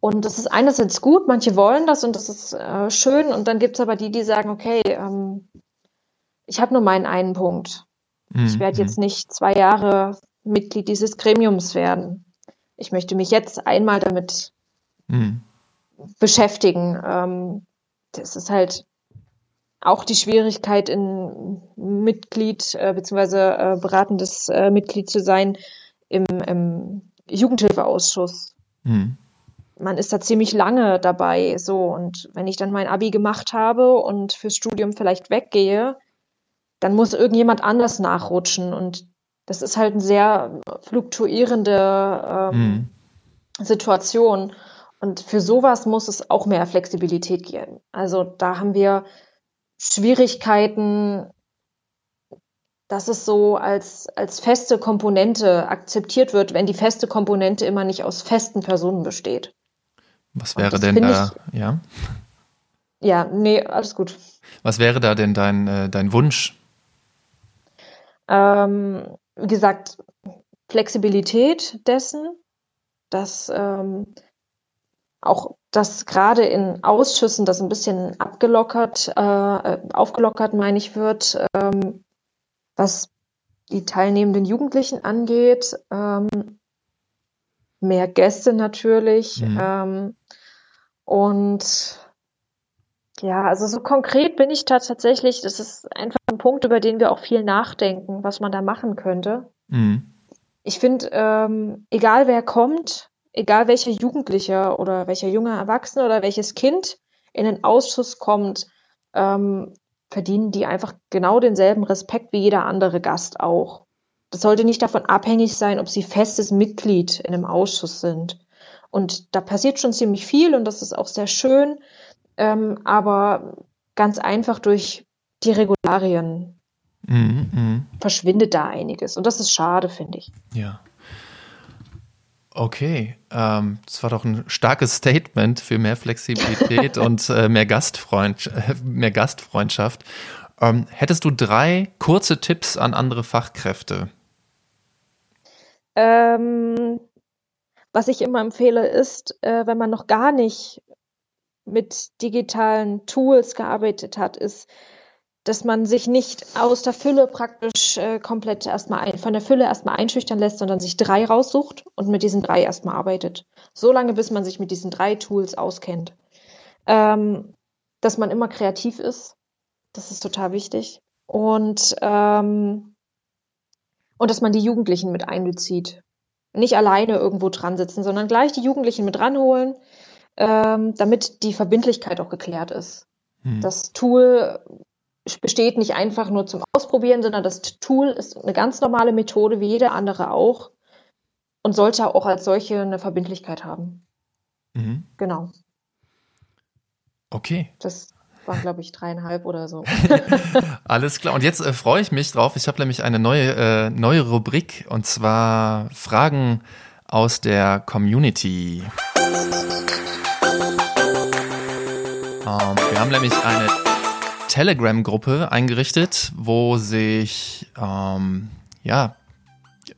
Und 0.00 0.24
das 0.24 0.38
ist 0.38 0.46
einerseits 0.46 1.00
gut, 1.00 1.26
manche 1.26 1.56
wollen 1.56 1.86
das 1.86 2.04
und 2.04 2.14
das 2.16 2.28
ist 2.28 2.52
äh, 2.52 2.90
schön. 2.90 3.28
Und 3.28 3.48
dann 3.48 3.58
gibt 3.58 3.76
es 3.76 3.80
aber 3.80 3.96
die, 3.96 4.10
die 4.10 4.24
sagen, 4.24 4.50
okay, 4.50 4.82
ähm, 4.84 5.48
ich 6.46 6.60
habe 6.60 6.74
nur 6.74 6.82
meinen 6.82 7.06
einen 7.06 7.32
Punkt. 7.32 7.86
Mhm. 8.30 8.46
Ich 8.46 8.58
werde 8.58 8.78
jetzt 8.78 8.98
nicht 8.98 9.32
zwei 9.32 9.54
Jahre 9.54 10.18
Mitglied 10.46 10.88
dieses 10.88 11.16
Gremiums 11.16 11.74
werden. 11.74 12.24
Ich 12.76 12.92
möchte 12.92 13.14
mich 13.14 13.30
jetzt 13.30 13.66
einmal 13.66 14.00
damit 14.00 14.52
mhm. 15.08 15.42
beschäftigen. 16.18 17.00
Ähm, 17.04 17.66
das 18.12 18.36
ist 18.36 18.50
halt 18.50 18.86
auch 19.80 20.04
die 20.04 20.14
Schwierigkeit, 20.14 20.88
in 20.88 21.60
Mitglied 21.76 22.74
äh, 22.74 22.92
bzw. 22.94 23.36
Äh, 23.36 23.76
beratendes 23.80 24.48
äh, 24.48 24.70
Mitglied 24.70 25.10
zu 25.10 25.20
sein 25.20 25.56
im, 26.08 26.24
im 26.46 27.02
Jugendhilfeausschuss. 27.28 28.54
Mhm. 28.84 29.16
Man 29.78 29.98
ist 29.98 30.12
da 30.12 30.20
ziemlich 30.20 30.52
lange 30.52 30.98
dabei, 30.98 31.58
so 31.58 31.92
und 31.92 32.30
wenn 32.32 32.46
ich 32.46 32.56
dann 32.56 32.72
mein 32.72 32.86
Abi 32.86 33.10
gemacht 33.10 33.52
habe 33.52 33.98
und 33.98 34.32
fürs 34.32 34.56
Studium 34.56 34.94
vielleicht 34.94 35.28
weggehe, 35.28 35.98
dann 36.80 36.94
muss 36.94 37.12
irgendjemand 37.12 37.62
anders 37.62 37.98
nachrutschen 37.98 38.72
und 38.72 39.06
das 39.46 39.62
ist 39.62 39.76
halt 39.76 39.92
eine 39.92 40.02
sehr 40.02 40.60
fluktuierende 40.82 42.50
ähm, 42.52 42.58
mhm. 42.58 43.64
Situation. 43.64 44.52
Und 45.00 45.20
für 45.20 45.40
sowas 45.40 45.86
muss 45.86 46.08
es 46.08 46.30
auch 46.30 46.46
mehr 46.46 46.66
Flexibilität 46.66 47.44
geben. 47.46 47.80
Also 47.92 48.24
da 48.24 48.58
haben 48.58 48.74
wir 48.74 49.04
Schwierigkeiten, 49.78 51.30
dass 52.88 53.08
es 53.08 53.24
so 53.24 53.56
als, 53.56 54.08
als 54.16 54.40
feste 54.40 54.78
Komponente 54.78 55.68
akzeptiert 55.68 56.32
wird, 56.32 56.54
wenn 56.54 56.66
die 56.66 56.74
feste 56.74 57.06
Komponente 57.06 57.66
immer 57.66 57.84
nicht 57.84 58.04
aus 58.04 58.22
festen 58.22 58.60
Personen 58.60 59.02
besteht. 59.02 59.54
Was 60.34 60.56
wäre 60.56 60.78
denn 60.78 60.96
da, 60.96 61.32
ich, 61.52 61.58
ja? 61.58 61.78
Ja, 63.00 63.24
nee, 63.24 63.62
alles 63.62 63.94
gut. 63.94 64.16
Was 64.62 64.78
wäre 64.78 65.00
da 65.00 65.14
denn 65.14 65.34
dein, 65.34 65.66
äh, 65.68 65.88
dein 65.88 66.12
Wunsch? 66.12 66.58
Ähm, 68.28 69.16
wie 69.36 69.46
gesagt, 69.46 69.98
Flexibilität 70.68 71.86
dessen, 71.86 72.36
dass 73.10 73.50
ähm, 73.54 74.14
auch 75.20 75.56
das 75.70 76.06
gerade 76.06 76.44
in 76.44 76.82
Ausschüssen 76.82 77.44
das 77.44 77.60
ein 77.60 77.68
bisschen 77.68 78.18
abgelockert, 78.20 79.12
äh, 79.16 79.78
aufgelockert, 79.92 80.54
meine 80.54 80.78
ich, 80.78 80.96
wird, 80.96 81.38
ähm, 81.54 82.04
was 82.76 83.10
die 83.70 83.84
teilnehmenden 83.84 84.44
Jugendlichen 84.44 85.04
angeht. 85.04 85.76
Ähm, 85.90 86.28
mehr 87.80 88.08
Gäste 88.08 88.52
natürlich. 88.52 89.40
Mhm. 89.40 89.58
Ähm, 89.60 90.16
und 91.04 92.05
ja, 93.20 93.44
also 93.44 93.66
so 93.66 93.80
konkret 93.80 94.36
bin 94.36 94.50
ich 94.50 94.64
da 94.64 94.78
tatsächlich, 94.78 95.40
das 95.40 95.60
ist 95.60 95.88
einfach 95.96 96.18
ein 96.30 96.38
Punkt, 96.38 96.64
über 96.64 96.80
den 96.80 97.00
wir 97.00 97.10
auch 97.10 97.18
viel 97.18 97.42
nachdenken, 97.42 98.22
was 98.22 98.40
man 98.40 98.52
da 98.52 98.62
machen 98.62 98.96
könnte. 98.96 99.50
Mhm. 99.68 100.12
Ich 100.62 100.78
finde, 100.78 101.08
ähm, 101.12 101.86
egal 101.90 102.26
wer 102.26 102.42
kommt, 102.42 103.10
egal 103.32 103.68
welcher 103.68 103.90
Jugendlicher 103.90 104.78
oder 104.78 105.06
welcher 105.06 105.28
junger 105.28 105.56
Erwachsene 105.56 106.04
oder 106.04 106.22
welches 106.22 106.54
Kind 106.54 106.98
in 107.32 107.44
den 107.44 107.64
Ausschuss 107.64 108.18
kommt, 108.18 108.66
ähm, 109.14 109.74
verdienen 110.10 110.50
die 110.50 110.66
einfach 110.66 110.94
genau 111.10 111.40
denselben 111.40 111.84
Respekt 111.84 112.32
wie 112.32 112.40
jeder 112.40 112.64
andere 112.64 113.00
Gast 113.00 113.40
auch. 113.40 113.86
Das 114.30 114.40
sollte 114.40 114.64
nicht 114.64 114.82
davon 114.82 115.06
abhängig 115.06 115.56
sein, 115.56 115.78
ob 115.78 115.88
sie 115.88 116.02
festes 116.02 116.50
Mitglied 116.50 117.20
in 117.20 117.34
einem 117.34 117.44
Ausschuss 117.44 118.00
sind. 118.00 118.38
Und 118.90 119.34
da 119.34 119.40
passiert 119.40 119.78
schon 119.78 119.92
ziemlich 119.92 120.26
viel 120.26 120.54
und 120.54 120.64
das 120.64 120.82
ist 120.82 120.96
auch 120.96 121.06
sehr 121.06 121.26
schön 121.26 121.78
ähm, 122.36 122.78
aber 122.84 123.56
ganz 123.94 124.18
einfach 124.18 124.58
durch 124.58 125.06
die 125.42 125.52
Regularien 125.52 126.58
mhm, 127.06 127.50
mh. 127.52 127.80
verschwindet 128.00 128.54
da 128.54 128.66
einiges. 128.66 129.16
Und 129.16 129.26
das 129.26 129.40
ist 129.40 129.52
schade, 129.52 129.88
finde 129.88 130.18
ich. 130.18 130.32
Ja. 130.54 130.80
Okay, 132.58 133.16
ähm, 133.30 133.80
das 133.84 134.02
war 134.02 134.08
doch 134.08 134.24
ein 134.24 134.44
starkes 134.46 134.96
Statement 134.96 135.60
für 135.60 135.78
mehr 135.78 135.96
Flexibilität 135.96 136.96
und 136.98 137.28
äh, 137.28 137.50
mehr, 137.50 137.66
Gastfreund, 137.66 138.46
äh, 138.46 138.74
mehr 138.82 139.10
Gastfreundschaft. 139.10 140.04
Ähm, 140.60 140.86
hättest 140.90 141.24
du 141.26 141.30
drei 141.30 141.92
kurze 141.98 142.40
Tipps 142.40 142.78
an 142.78 142.94
andere 142.94 143.24
Fachkräfte? 143.24 144.08
Ähm, 145.96 146.98
was 147.92 148.08
ich 148.08 148.22
immer 148.22 148.40
empfehle, 148.40 148.86
ist, 148.86 149.36
äh, 149.42 149.66
wenn 149.66 149.76
man 149.76 149.90
noch 149.90 150.06
gar 150.06 150.32
nicht 150.32 150.82
mit 151.66 152.22
digitalen 152.22 153.04
Tools 153.06 153.54
gearbeitet 153.54 154.16
hat, 154.16 154.36
ist, 154.36 154.68
dass 155.44 155.62
man 155.62 155.86
sich 155.86 156.08
nicht 156.08 156.44
aus 156.58 156.82
der 156.82 156.92
Fülle 156.92 157.28
praktisch 157.28 157.98
äh, 157.98 158.18
komplett 158.18 158.66
erstmal 158.66 159.00
ein, 159.00 159.18
von 159.18 159.32
der 159.32 159.42
Fülle 159.42 159.64
erstmal 159.64 159.96
einschüchtern 159.96 160.38
lässt, 160.38 160.58
sondern 160.58 160.80
sich 160.80 160.96
drei 160.96 161.24
raussucht 161.24 161.84
und 161.94 162.08
mit 162.08 162.22
diesen 162.22 162.42
drei 162.42 162.62
erstmal 162.62 162.96
arbeitet. 162.96 163.44
So 163.72 163.92
lange, 163.92 164.12
bis 164.14 164.30
man 164.30 164.44
sich 164.44 164.58
mit 164.58 164.70
diesen 164.70 164.90
drei 164.90 165.14
Tools 165.14 165.56
auskennt. 165.56 166.14
Ähm, 166.86 167.54
dass 168.00 168.18
man 168.18 168.30
immer 168.30 168.48
kreativ 168.48 168.98
ist, 168.98 169.36
das 169.92 170.10
ist 170.10 170.20
total 170.20 170.52
wichtig. 170.52 171.00
Und, 171.26 171.94
ähm, 172.02 172.94
und 174.18 174.30
dass 174.30 174.40
man 174.40 174.52
die 174.52 174.60
Jugendlichen 174.60 175.12
mit 175.12 175.28
einbezieht. 175.28 176.02
Nicht 176.54 176.76
alleine 176.76 177.16
irgendwo 177.16 177.50
dran 177.50 177.76
sitzen, 177.76 178.02
sondern 178.02 178.28
gleich 178.28 178.52
die 178.52 178.62
Jugendlichen 178.62 179.04
mit 179.04 179.18
ranholen, 179.18 179.76
ähm, 180.36 180.94
damit 180.94 181.42
die 181.42 181.52
Verbindlichkeit 181.52 182.20
auch 182.20 182.28
geklärt 182.28 182.70
ist. 182.70 183.06
Hm. 183.42 183.60
Das 183.60 183.92
Tool 183.92 184.60
besteht 185.40 185.76
nicht 185.76 185.94
einfach 185.94 186.30
nur 186.30 186.46
zum 186.46 186.62
Ausprobieren, 186.72 187.22
sondern 187.22 187.42
das 187.42 187.60
Tool 187.80 188.08
ist 188.08 188.36
eine 188.36 188.52
ganz 188.52 188.80
normale 188.80 189.12
Methode, 189.12 189.60
wie 189.60 189.66
jede 189.66 189.90
andere 189.90 190.30
auch, 190.30 190.70
und 191.62 191.72
sollte 191.72 192.14
auch 192.14 192.26
als 192.26 192.44
solche 192.44 192.80
eine 192.80 192.98
Verbindlichkeit 192.98 193.64
haben. 193.64 194.06
Mhm. 194.74 195.04
Genau. 195.16 195.50
Okay. 197.30 197.72
Das 197.80 198.14
waren, 198.44 198.60
glaube 198.60 198.80
ich, 198.80 198.92
dreieinhalb 198.92 199.44
oder 199.46 199.66
so. 199.66 199.84
Alles 200.84 201.18
klar. 201.18 201.34
Und 201.34 201.42
jetzt 201.42 201.60
äh, 201.60 201.72
freue 201.72 202.00
ich 202.00 202.12
mich 202.12 202.30
drauf. 202.30 202.54
Ich 202.54 202.68
habe 202.68 202.78
nämlich 202.78 203.02
eine 203.02 203.18
neue, 203.18 203.56
äh, 203.56 203.90
neue 203.90 204.28
Rubrik 204.28 204.86
und 204.88 205.06
zwar 205.06 205.90
Fragen 205.90 206.62
aus 207.04 207.40
der 207.40 207.80
Community. 207.80 208.84
Ähm, 212.46 212.76
wir 212.90 213.00
haben 213.00 213.10
nämlich 213.10 213.32
eine 213.44 213.68
Telegram-Gruppe 214.48 215.52
eingerichtet, 215.52 216.32
wo 216.36 216.76
sich 216.76 217.66
ähm, 217.76 218.50
ja 218.82 219.16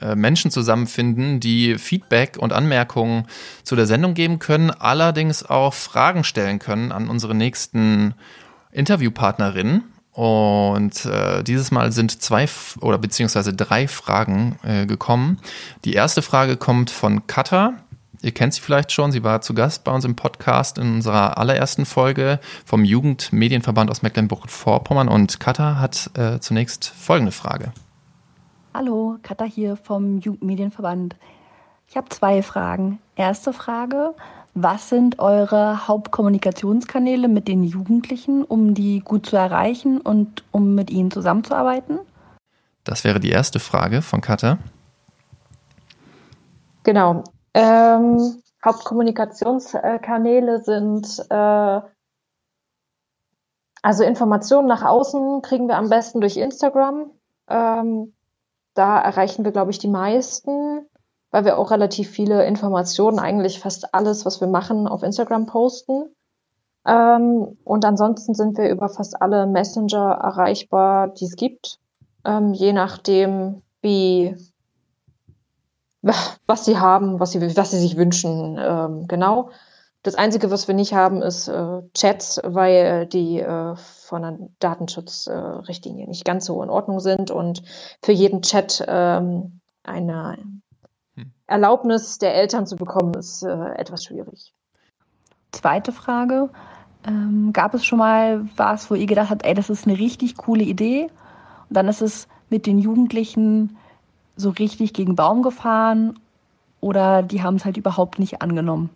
äh, 0.01 0.15
Menschen 0.15 0.51
zusammenfinden, 0.51 1.41
die 1.41 1.79
Feedback 1.79 2.37
und 2.39 2.53
Anmerkungen 2.53 3.27
zu 3.63 3.75
der 3.77 3.87
Sendung 3.87 4.15
geben 4.15 4.39
können, 4.39 4.71
allerdings 4.71 5.45
auch 5.45 5.75
Fragen 5.75 6.25
stellen 6.25 6.59
können 6.59 6.93
an 6.93 7.09
unsere 7.09 7.35
nächsten 7.35 8.15
Interviewpartnerinnen. 8.71 9.85
Und 10.13 11.05
äh, 11.05 11.45
dieses 11.45 11.71
Mal 11.71 11.93
sind 11.93 12.21
zwei 12.21 12.49
oder 12.81 12.99
beziehungsweise 12.99 13.55
drei 13.55 13.87
Fragen 13.87 14.59
äh, 14.65 14.85
gekommen. 14.85 15.39
Die 15.85 15.95
erste 15.95 16.23
Frage 16.23 16.57
kommt 16.57 16.91
von 16.91 17.27
Katha. 17.29 17.75
Ihr 18.21 18.33
kennt 18.33 18.53
sie 18.53 18.61
vielleicht 18.61 18.91
schon. 18.91 19.13
Sie 19.13 19.23
war 19.23 19.41
zu 19.43 19.55
Gast 19.55 19.85
bei 19.85 19.93
uns 19.93 20.05
im 20.05 20.17
Podcast 20.17 20.79
in 20.79 20.95
unserer 20.95 21.39
allerersten 21.39 21.87
Folge 21.87 22.41
vom 22.65 22.85
Jugendmedienverband 22.85 23.91
aus 23.91 24.03
Mecklenburg-Vorpommern. 24.03 25.09
Und 25.09 25.39
Katha 25.39 25.79
hat 25.79 26.11
äh, 26.15 26.41
zunächst 26.41 26.87
folgende 26.87 27.31
Frage. 27.31 27.73
Hallo, 28.75 29.19
Katha 29.23 29.45
hier 29.45 29.77
vom 29.77 30.19
Jugendmedienverband. 30.19 31.17
Ich 31.87 31.97
habe 31.97 32.09
zwei 32.09 32.43
Fragen. 32.43 32.99
Erste 33.15 33.53
Frage, 33.53 34.15
was 34.55 34.89
sind 34.89 35.21
eure 35.21 35.87
Hauptkommunikationskanäle 35.87 37.29
mit 37.29 37.47
den 37.47 37.63
Jugendlichen, 37.63 38.43
um 38.43 38.75
die 38.75 38.99
gut 39.01 39.27
zu 39.27 39.37
erreichen 39.37 40.01
und 40.01 40.43
um 40.51 40.75
mit 40.75 40.91
ihnen 40.91 41.13
zusammenzuarbeiten? 41.13 42.01
Das 42.83 43.05
wäre 43.05 43.21
die 43.21 43.31
erste 43.31 43.61
Frage 43.61 44.03
von 44.03 44.21
Katha. 44.21 44.59
Genau. 46.83 47.23
Ähm, 47.59 48.41
Hauptkommunikationskanäle 48.65 50.63
sind 50.63 51.27
äh, 51.29 51.81
also 53.83 54.05
Informationen 54.05 54.69
nach 54.69 54.85
außen 54.85 55.43
kriegen 55.43 55.67
wir 55.67 55.77
am 55.77 55.89
besten 55.89 56.21
durch 56.21 56.37
Instagram. 56.37 57.11
Ähm, 57.49 58.15
da 58.75 59.01
erreichen 59.01 59.45
wir, 59.45 59.51
glaube 59.51 59.73
ich, 59.73 59.81
die 59.81 59.89
meisten, 59.89 60.87
weil 61.33 61.45
wir 61.45 61.59
auch 61.59 61.73
relativ 61.73 62.11
viele 62.11 62.47
Informationen, 62.47 63.19
eigentlich 63.19 63.59
fast 63.59 63.93
alles, 63.93 64.25
was 64.25 64.41
wir 64.41 64.47
machen, 64.47 64.87
auf 64.87 65.03
Instagram 65.03 65.47
posten. 65.47 66.15
Ähm, 66.87 67.59
und 67.65 67.85
ansonsten 67.85 68.35
sind 68.35 68.57
wir 68.57 68.71
über 68.71 68.89
fast 68.89 69.21
alle 69.21 69.49
Messenger 69.49 70.13
erreichbar, 70.23 71.09
die 71.09 71.25
es 71.25 71.35
gibt, 71.35 71.81
ähm, 72.25 72.53
je 72.53 72.73
nachdem, 72.73 73.63
wie 73.83 74.37
was 76.03 76.65
sie 76.65 76.79
haben, 76.79 77.21
was 77.21 77.33
sie, 77.33 77.57
was 77.57 77.71
sie 77.71 77.81
sich 77.81 77.97
wünschen. 77.97 78.57
Ähm, 78.61 79.07
genau. 79.09 79.51
Das 80.03 80.15
Einzige, 80.15 80.51
was 80.51 80.69
wir 80.69 80.75
nicht 80.75 80.95
haben, 80.95 81.23
ist 81.23 81.49
äh, 81.49 81.83
Chats, 81.93 82.41
weil 82.45 83.07
die 83.07 83.41
äh, 83.41 83.75
von 83.77 84.23
der 84.23 84.39
Datenschutzrichtlinie 84.61 86.05
äh, 86.05 86.09
nicht 86.09 86.25
ganz 86.25 86.47
so 86.47 86.63
in 86.63 86.71
Ordnung 86.71 87.01
sind 87.01 87.31
und 87.31 87.63
für 88.03 88.13
jeden 88.13 88.43
Chat 88.43 88.85
ähm, 88.87 89.61
eine 89.83 90.39
hm. 91.17 91.33
Erlaubnis 91.47 92.19
der 92.19 92.35
Eltern 92.35 92.67
zu 92.67 92.77
bekommen, 92.77 93.15
ist 93.15 93.43
äh, 93.43 93.75
etwas 93.75 94.05
schwierig. 94.05 94.55
Zweite 95.51 95.93
Frage. 95.93 96.51
Ähm, 97.07 97.51
gab 97.53 97.75
es 97.75 97.85
schon 97.85 97.99
mal 97.99 98.47
was, 98.57 98.91
wo 98.91 98.95
ihr 98.95 99.07
gedacht 99.07 99.31
habt, 99.31 99.45
ey, 99.45 99.55
das 99.55 99.69
ist 99.69 99.87
eine 99.87 99.99
richtig 99.99 100.37
coole 100.37 100.63
Idee? 100.63 101.09
Und 101.69 101.77
dann 101.77 101.89
ist 101.89 102.03
es 102.03 102.29
mit 102.51 102.67
den 102.67 102.79
Jugendlichen 102.79 103.77
so 104.39 104.51
richtig 104.51 104.95
gegen 104.95 105.17
Baum 105.17 105.43
gefahren 105.43 106.19
oder 106.81 107.23
die 107.23 107.43
haben 107.43 107.57
es 107.57 107.65
halt 107.65 107.77
überhaupt 107.77 108.19
nicht 108.19 108.41
angenommen? 108.41 108.91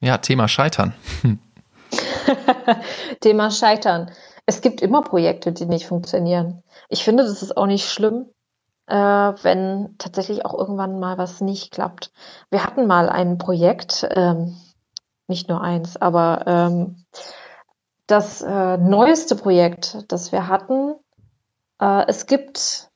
Ja, 0.00 0.18
Thema 0.18 0.48
Scheitern. 0.48 0.94
Thema 3.20 3.50
Scheitern. 3.50 4.10
Es 4.46 4.60
gibt 4.60 4.80
immer 4.80 5.02
Projekte, 5.02 5.52
die 5.52 5.66
nicht 5.66 5.86
funktionieren. 5.86 6.62
Ich 6.88 7.04
finde, 7.04 7.24
das 7.24 7.42
ist 7.42 7.56
auch 7.56 7.66
nicht 7.66 7.88
schlimm, 7.88 8.26
äh, 8.86 8.94
wenn 8.96 9.94
tatsächlich 9.98 10.44
auch 10.44 10.58
irgendwann 10.58 10.98
mal 10.98 11.18
was 11.18 11.40
nicht 11.40 11.72
klappt. 11.72 12.12
Wir 12.50 12.64
hatten 12.64 12.86
mal 12.86 13.08
ein 13.08 13.38
Projekt, 13.38 14.06
ähm, 14.10 14.56
nicht 15.28 15.48
nur 15.48 15.60
eins, 15.60 15.96
aber 15.96 16.44
ähm, 16.46 17.04
das 18.06 18.42
äh, 18.42 18.76
neueste 18.78 19.36
Projekt, 19.36 20.04
das 20.08 20.32
wir 20.32 20.48
hatten, 20.48 20.94
äh, 21.80 22.04
es 22.08 22.26
gibt 22.26 22.91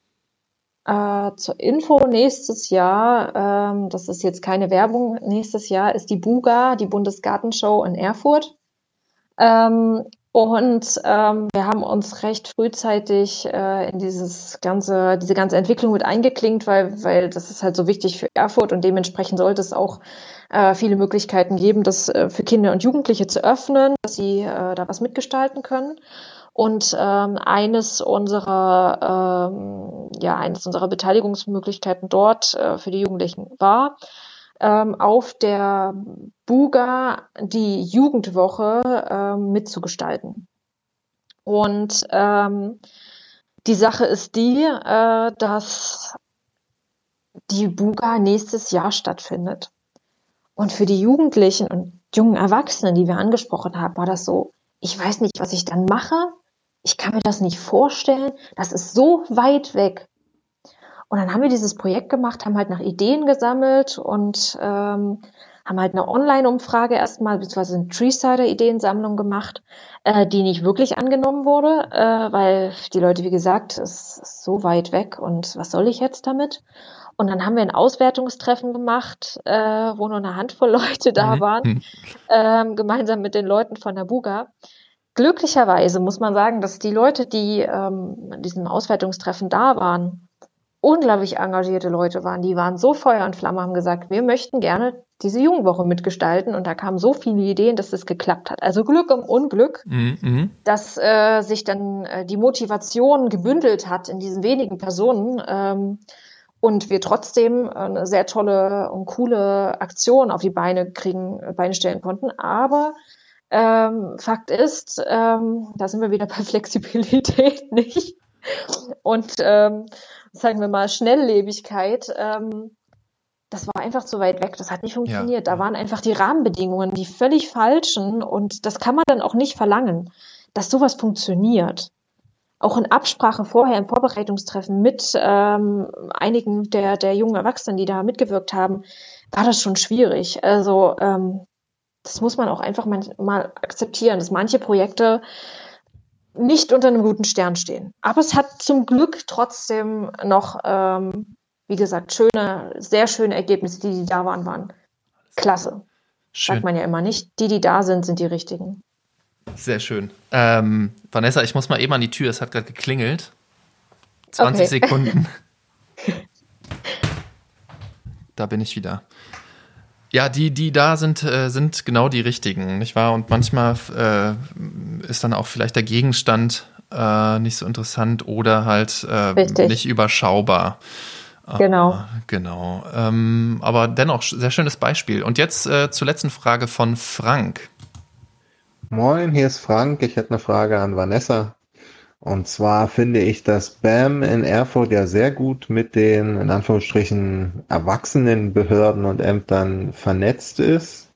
äh, 0.86 1.36
zur 1.36 1.58
Info, 1.58 2.06
nächstes 2.06 2.70
Jahr, 2.70 3.34
ähm, 3.34 3.88
das 3.88 4.08
ist 4.08 4.22
jetzt 4.22 4.42
keine 4.42 4.70
Werbung, 4.70 5.18
nächstes 5.22 5.68
Jahr 5.68 5.94
ist 5.94 6.10
die 6.10 6.16
Buga, 6.16 6.76
die 6.76 6.86
Bundesgartenshow 6.86 7.84
in 7.84 7.94
Erfurt. 7.94 8.56
Ähm, 9.38 10.04
und 10.32 11.00
ähm, 11.04 11.48
wir 11.54 11.66
haben 11.66 11.82
uns 11.82 12.22
recht 12.22 12.52
frühzeitig 12.54 13.46
äh, 13.46 13.88
in 13.88 13.98
dieses 13.98 14.60
ganze, 14.60 15.16
diese 15.16 15.32
ganze 15.32 15.56
Entwicklung 15.56 15.92
mit 15.92 16.04
eingeklinkt, 16.04 16.66
weil, 16.66 17.02
weil 17.02 17.30
das 17.30 17.50
ist 17.50 17.62
halt 17.62 17.74
so 17.74 17.86
wichtig 17.86 18.20
für 18.20 18.28
Erfurt 18.34 18.70
und 18.70 18.84
dementsprechend 18.84 19.38
sollte 19.38 19.62
es 19.62 19.72
auch 19.72 20.00
äh, 20.50 20.74
viele 20.74 20.96
Möglichkeiten 20.96 21.56
geben, 21.56 21.84
das 21.84 22.10
äh, 22.10 22.28
für 22.28 22.42
Kinder 22.42 22.72
und 22.72 22.82
Jugendliche 22.82 23.26
zu 23.26 23.42
öffnen, 23.42 23.94
dass 24.02 24.16
sie 24.16 24.40
äh, 24.40 24.74
da 24.74 24.86
was 24.86 25.00
mitgestalten 25.00 25.62
können. 25.62 25.98
Und 26.56 26.96
ähm, 26.98 27.36
eines 27.36 28.00
unserer, 28.00 29.50
ähm, 29.52 30.08
ja, 30.22 30.38
eines 30.38 30.64
unserer 30.64 30.88
Beteiligungsmöglichkeiten 30.88 32.08
dort 32.08 32.54
äh, 32.54 32.78
für 32.78 32.90
die 32.90 33.02
Jugendlichen 33.02 33.50
war, 33.58 33.98
ähm, 34.58 34.98
auf 34.98 35.34
der 35.34 35.92
Buga 36.46 37.28
die 37.38 37.82
Jugendwoche 37.82 38.80
ähm, 39.10 39.52
mitzugestalten. 39.52 40.48
Und 41.44 42.06
ähm, 42.08 42.80
die 43.66 43.74
Sache 43.74 44.06
ist 44.06 44.34
die, 44.34 44.64
äh, 44.64 45.32
dass 45.36 46.14
die 47.50 47.68
Buga 47.68 48.18
nächstes 48.18 48.70
Jahr 48.70 48.92
stattfindet. 48.92 49.72
Und 50.54 50.72
für 50.72 50.86
die 50.86 51.02
Jugendlichen 51.02 51.66
und 51.66 52.00
jungen 52.14 52.36
Erwachsenen, 52.36 52.94
die 52.94 53.06
wir 53.06 53.18
angesprochen 53.18 53.78
haben, 53.78 53.98
war 53.98 54.06
das 54.06 54.24
so, 54.24 54.52
ich 54.80 54.98
weiß 54.98 55.20
nicht, 55.20 55.38
was 55.38 55.52
ich 55.52 55.66
dann 55.66 55.84
mache 55.84 56.32
ich 56.86 56.96
kann 56.96 57.14
mir 57.14 57.20
das 57.20 57.40
nicht 57.40 57.58
vorstellen, 57.58 58.30
das 58.54 58.70
ist 58.70 58.94
so 58.94 59.24
weit 59.28 59.74
weg. 59.74 60.06
Und 61.08 61.18
dann 61.18 61.34
haben 61.34 61.42
wir 61.42 61.48
dieses 61.48 61.74
Projekt 61.74 62.10
gemacht, 62.10 62.46
haben 62.46 62.56
halt 62.56 62.70
nach 62.70 62.78
Ideen 62.78 63.26
gesammelt 63.26 63.98
und 63.98 64.56
ähm, 64.60 65.20
haben 65.64 65.80
halt 65.80 65.94
eine 65.94 66.06
Online-Umfrage 66.06 66.94
erstmal, 66.94 67.38
beziehungsweise 67.38 67.74
eine 67.74 67.88
Treesider-Ideensammlung 67.88 69.16
gemacht, 69.16 69.64
äh, 70.04 70.28
die 70.28 70.44
nicht 70.44 70.62
wirklich 70.62 70.96
angenommen 70.96 71.44
wurde, 71.44 71.88
äh, 71.90 72.32
weil 72.32 72.72
die 72.92 73.00
Leute, 73.00 73.24
wie 73.24 73.30
gesagt, 73.30 73.78
es 73.78 74.18
ist 74.18 74.44
so 74.44 74.62
weit 74.62 74.92
weg 74.92 75.18
und 75.18 75.56
was 75.56 75.72
soll 75.72 75.88
ich 75.88 75.98
jetzt 75.98 76.28
damit? 76.28 76.62
Und 77.16 77.28
dann 77.28 77.44
haben 77.44 77.56
wir 77.56 77.62
ein 77.62 77.74
Auswertungstreffen 77.74 78.72
gemacht, 78.72 79.40
äh, 79.44 79.52
wo 79.52 80.06
nur 80.06 80.18
eine 80.18 80.36
Handvoll 80.36 80.70
Leute 80.70 81.12
da 81.12 81.34
mhm. 81.34 81.40
waren, 81.40 81.82
äh, 82.28 82.74
gemeinsam 82.76 83.22
mit 83.22 83.34
den 83.34 83.46
Leuten 83.46 83.74
von 83.74 83.96
der 83.96 84.04
Buga 84.04 84.52
glücklicherweise 85.16 85.98
muss 85.98 86.20
man 86.20 86.34
sagen, 86.34 86.60
dass 86.60 86.78
die 86.78 86.92
Leute, 86.92 87.26
die 87.26 87.60
ähm, 87.60 88.30
an 88.30 88.42
diesem 88.42 88.66
Auswertungstreffen 88.66 89.48
da 89.48 89.76
waren, 89.76 90.28
unglaublich 90.80 91.38
engagierte 91.38 91.88
Leute 91.88 92.22
waren. 92.22 92.42
Die 92.42 92.54
waren 92.54 92.76
so 92.76 92.94
Feuer 92.94 93.24
und 93.24 93.34
Flamme, 93.34 93.60
haben 93.60 93.74
gesagt, 93.74 94.10
wir 94.10 94.22
möchten 94.22 94.60
gerne 94.60 95.02
diese 95.22 95.40
Jugendwoche 95.40 95.84
mitgestalten. 95.84 96.54
Und 96.54 96.66
da 96.66 96.74
kamen 96.74 96.98
so 96.98 97.12
viele 97.12 97.42
Ideen, 97.42 97.74
dass 97.74 97.92
es 97.92 98.06
geklappt 98.06 98.50
hat. 98.50 98.62
Also 98.62 98.84
Glück 98.84 99.10
im 99.10 99.20
Unglück, 99.20 99.82
mhm. 99.86 100.50
dass 100.62 100.96
äh, 100.96 101.40
sich 101.40 101.64
dann 101.64 102.04
äh, 102.04 102.24
die 102.24 102.36
Motivation 102.36 103.28
gebündelt 103.30 103.88
hat 103.88 104.08
in 104.08 104.20
diesen 104.20 104.44
wenigen 104.44 104.78
Personen. 104.78 105.42
Ähm, 105.48 105.98
und 106.60 106.88
wir 106.88 107.00
trotzdem 107.00 107.68
eine 107.68 108.06
sehr 108.06 108.26
tolle 108.26 108.90
und 108.90 109.06
coole 109.06 109.80
Aktion 109.80 110.30
auf 110.30 110.40
die 110.40 110.50
Beine 110.50 110.90
kriegen, 110.90 111.40
Beine 111.56 111.74
stellen 111.74 112.00
konnten. 112.00 112.30
Aber 112.38 112.94
ähm, 113.50 114.16
Fakt 114.18 114.50
ist, 114.50 115.02
ähm, 115.06 115.72
da 115.76 115.88
sind 115.88 116.00
wir 116.00 116.10
wieder 116.10 116.26
bei 116.26 116.42
Flexibilität 116.42 117.72
nicht. 117.72 118.16
Und 119.02 119.34
ähm, 119.40 119.86
sagen 120.32 120.60
wir 120.60 120.68
mal 120.68 120.88
Schnelllebigkeit. 120.88 122.06
Ähm, 122.16 122.76
das 123.50 123.66
war 123.66 123.82
einfach 123.82 124.04
zu 124.04 124.18
weit 124.18 124.42
weg. 124.42 124.56
Das 124.56 124.70
hat 124.70 124.82
nicht 124.82 124.94
funktioniert. 124.94 125.46
Ja. 125.46 125.54
Da 125.54 125.58
waren 125.58 125.76
einfach 125.76 126.00
die 126.00 126.12
Rahmenbedingungen 126.12 126.92
die 126.92 127.06
völlig 127.06 127.48
falschen. 127.48 128.22
Und 128.22 128.66
das 128.66 128.78
kann 128.78 128.94
man 128.94 129.04
dann 129.06 129.20
auch 129.20 129.34
nicht 129.34 129.56
verlangen, 129.56 130.12
dass 130.52 130.70
sowas 130.70 130.94
funktioniert. 130.94 131.90
Auch 132.58 132.78
in 132.78 132.90
Absprache 132.90 133.44
vorher 133.44 133.76
im 133.76 133.88
Vorbereitungstreffen 133.88 134.80
mit 134.80 135.12
ähm, 135.14 135.88
einigen 136.14 136.70
der, 136.70 136.96
der 136.96 137.14
jungen 137.14 137.36
Erwachsenen, 137.36 137.76
die 137.76 137.84
da 137.84 138.02
mitgewirkt 138.02 138.52
haben, 138.52 138.82
war 139.30 139.44
das 139.44 139.60
schon 139.60 139.76
schwierig. 139.76 140.42
Also 140.42 140.96
ähm, 141.00 141.46
das 142.06 142.20
muss 142.20 142.36
man 142.36 142.48
auch 142.48 142.60
einfach 142.60 142.86
mal 142.86 143.52
akzeptieren, 143.62 144.18
dass 144.18 144.30
manche 144.30 144.58
Projekte 144.58 145.20
nicht 146.34 146.72
unter 146.72 146.88
einem 146.88 147.02
guten 147.02 147.24
Stern 147.24 147.56
stehen. 147.56 147.92
Aber 148.00 148.20
es 148.20 148.34
hat 148.34 148.62
zum 148.62 148.86
Glück 148.86 149.26
trotzdem 149.26 150.10
noch, 150.24 150.60
ähm, 150.64 151.36
wie 151.66 151.76
gesagt, 151.76 152.12
schöne, 152.12 152.74
sehr 152.78 153.06
schöne 153.06 153.34
Ergebnisse, 153.34 153.80
die, 153.80 153.90
die 153.90 154.06
da 154.06 154.24
waren, 154.24 154.46
waren 154.46 154.72
klasse. 155.34 155.82
Schön. 156.32 156.56
Sagt 156.56 156.64
man 156.64 156.76
ja 156.76 156.82
immer 156.82 157.00
nicht. 157.00 157.30
Die, 157.38 157.48
die 157.48 157.60
da 157.60 157.82
sind, 157.82 158.04
sind 158.04 158.18
die 158.18 158.26
richtigen. 158.26 158.82
Sehr 159.54 159.80
schön. 159.80 160.10
Ähm, 160.32 160.92
Vanessa, 161.10 161.42
ich 161.42 161.54
muss 161.54 161.68
mal 161.68 161.80
eben 161.80 161.92
an 161.92 162.00
die 162.00 162.10
Tür. 162.10 162.30
Es 162.30 162.40
hat 162.40 162.52
gerade 162.52 162.66
geklingelt. 162.66 163.32
20 164.32 164.60
okay. 164.60 164.68
Sekunden. 164.68 165.26
da 168.36 168.46
bin 168.46 168.60
ich 168.60 168.76
wieder. 168.76 169.02
Ja, 170.16 170.30
die, 170.30 170.50
die 170.50 170.72
da 170.72 170.96
sind, 170.96 171.22
äh, 171.24 171.50
sind 171.50 171.84
genau 171.84 172.08
die 172.08 172.22
richtigen, 172.22 172.78
nicht 172.78 172.96
wahr? 172.96 173.12
Und 173.12 173.28
manchmal 173.28 173.76
äh, 173.94 175.06
ist 175.06 175.22
dann 175.22 175.34
auch 175.34 175.46
vielleicht 175.46 175.76
der 175.76 175.82
Gegenstand 175.82 176.70
äh, 176.90 177.38
nicht 177.38 177.58
so 177.58 177.66
interessant 177.66 178.26
oder 178.26 178.64
halt 178.64 179.06
äh, 179.10 179.34
nicht 179.68 179.84
überschaubar. 179.84 180.78
Genau. 181.58 181.90
Ah, 181.92 182.08
genau. 182.28 182.82
Ähm, 182.94 183.58
aber 183.60 183.88
dennoch, 183.88 184.22
sehr 184.22 184.50
schönes 184.50 184.78
Beispiel. 184.78 185.22
Und 185.22 185.36
jetzt 185.36 185.66
äh, 185.66 185.90
zur 185.90 186.06
letzten 186.06 186.30
Frage 186.30 186.66
von 186.66 186.96
Frank. 186.96 187.68
Moin, 188.88 189.32
hier 189.32 189.46
ist 189.46 189.58
Frank. 189.58 190.00
Ich 190.02 190.16
hätte 190.16 190.30
eine 190.30 190.38
Frage 190.38 190.80
an 190.80 190.96
Vanessa. 190.96 191.56
Und 192.20 192.48
zwar 192.48 192.88
finde 192.88 193.20
ich, 193.20 193.44
dass 193.44 193.70
BAM 193.70 194.22
in 194.22 194.42
Erfurt 194.42 194.90
ja 194.90 195.06
sehr 195.06 195.30
gut 195.30 195.66
mit 195.68 195.94
den, 195.94 196.40
in 196.40 196.50
Anführungsstrichen, 196.50 197.64
erwachsenen 197.68 198.52
Behörden 198.52 199.04
und 199.04 199.20
Ämtern 199.20 199.92
vernetzt 199.92 200.58
ist. 200.58 201.12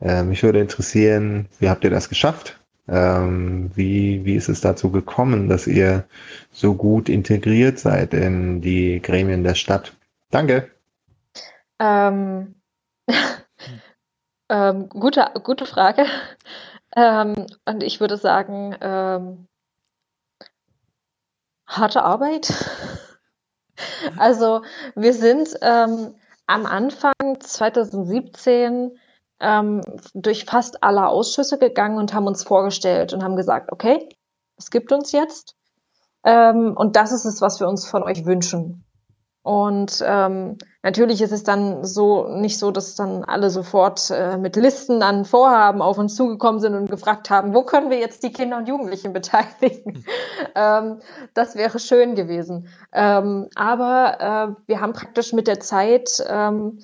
Äh, 0.00 0.22
mich 0.22 0.42
würde 0.42 0.60
interessieren, 0.60 1.48
wie 1.58 1.70
habt 1.70 1.84
ihr 1.84 1.90
das 1.90 2.08
geschafft? 2.08 2.60
Ähm, 2.88 3.70
wie, 3.74 4.24
wie 4.24 4.36
ist 4.36 4.48
es 4.48 4.60
dazu 4.60 4.92
gekommen, 4.92 5.48
dass 5.48 5.66
ihr 5.66 6.04
so 6.52 6.74
gut 6.74 7.08
integriert 7.08 7.78
seid 7.78 8.14
in 8.14 8.60
die 8.60 9.00
Gremien 9.02 9.42
der 9.42 9.54
Stadt? 9.54 9.96
Danke. 10.30 10.70
Ähm, 11.80 12.54
ähm, 14.48 14.88
gute, 14.90 15.30
gute 15.42 15.66
Frage. 15.66 16.04
Ähm, 16.98 17.46
und 17.66 17.82
ich 17.82 18.00
würde 18.00 18.16
sagen, 18.16 18.74
ähm, 18.80 19.48
harte 21.66 22.02
Arbeit. 22.02 22.52
also 24.18 24.62
wir 24.94 25.12
sind 25.12 25.50
ähm, 25.60 26.14
am 26.46 26.66
Anfang 26.66 27.12
2017 27.40 28.98
ähm, 29.40 29.80
durch 30.14 30.44
fast 30.44 30.82
alle 30.82 31.08
Ausschüsse 31.08 31.58
gegangen 31.58 31.98
und 31.98 32.14
haben 32.14 32.26
uns 32.26 32.44
vorgestellt 32.44 33.12
und 33.12 33.22
haben 33.22 33.36
gesagt, 33.36 33.72
okay, 33.72 34.08
es 34.56 34.70
gibt 34.70 34.92
uns 34.92 35.12
jetzt. 35.12 35.56
Ähm, 36.24 36.74
und 36.76 36.96
das 36.96 37.12
ist 37.12 37.24
es, 37.24 37.40
was 37.40 37.60
wir 37.60 37.68
uns 37.68 37.86
von 37.86 38.02
euch 38.02 38.24
wünschen. 38.24 38.85
Und 39.46 40.02
ähm, 40.04 40.58
natürlich 40.82 41.22
ist 41.22 41.30
es 41.30 41.44
dann 41.44 41.84
so 41.84 42.26
nicht 42.26 42.58
so, 42.58 42.72
dass 42.72 42.96
dann 42.96 43.22
alle 43.22 43.48
sofort 43.48 44.10
äh, 44.10 44.36
mit 44.38 44.56
Listen 44.56 45.04
an 45.04 45.24
Vorhaben 45.24 45.82
auf 45.82 45.98
uns 45.98 46.16
zugekommen 46.16 46.60
sind 46.60 46.74
und 46.74 46.90
gefragt 46.90 47.30
haben, 47.30 47.54
wo 47.54 47.62
können 47.62 47.88
wir 47.88 48.00
jetzt 48.00 48.24
die 48.24 48.32
Kinder 48.32 48.56
und 48.56 48.66
Jugendlichen 48.66 49.12
beteiligen? 49.12 50.04
ähm, 50.56 50.98
das 51.32 51.54
wäre 51.54 51.78
schön 51.78 52.16
gewesen. 52.16 52.66
Ähm, 52.92 53.48
aber 53.54 54.56
äh, 54.58 54.62
wir 54.66 54.80
haben 54.80 54.94
praktisch 54.94 55.32
mit 55.32 55.46
der 55.46 55.60
Zeit 55.60 56.24
ähm, 56.28 56.80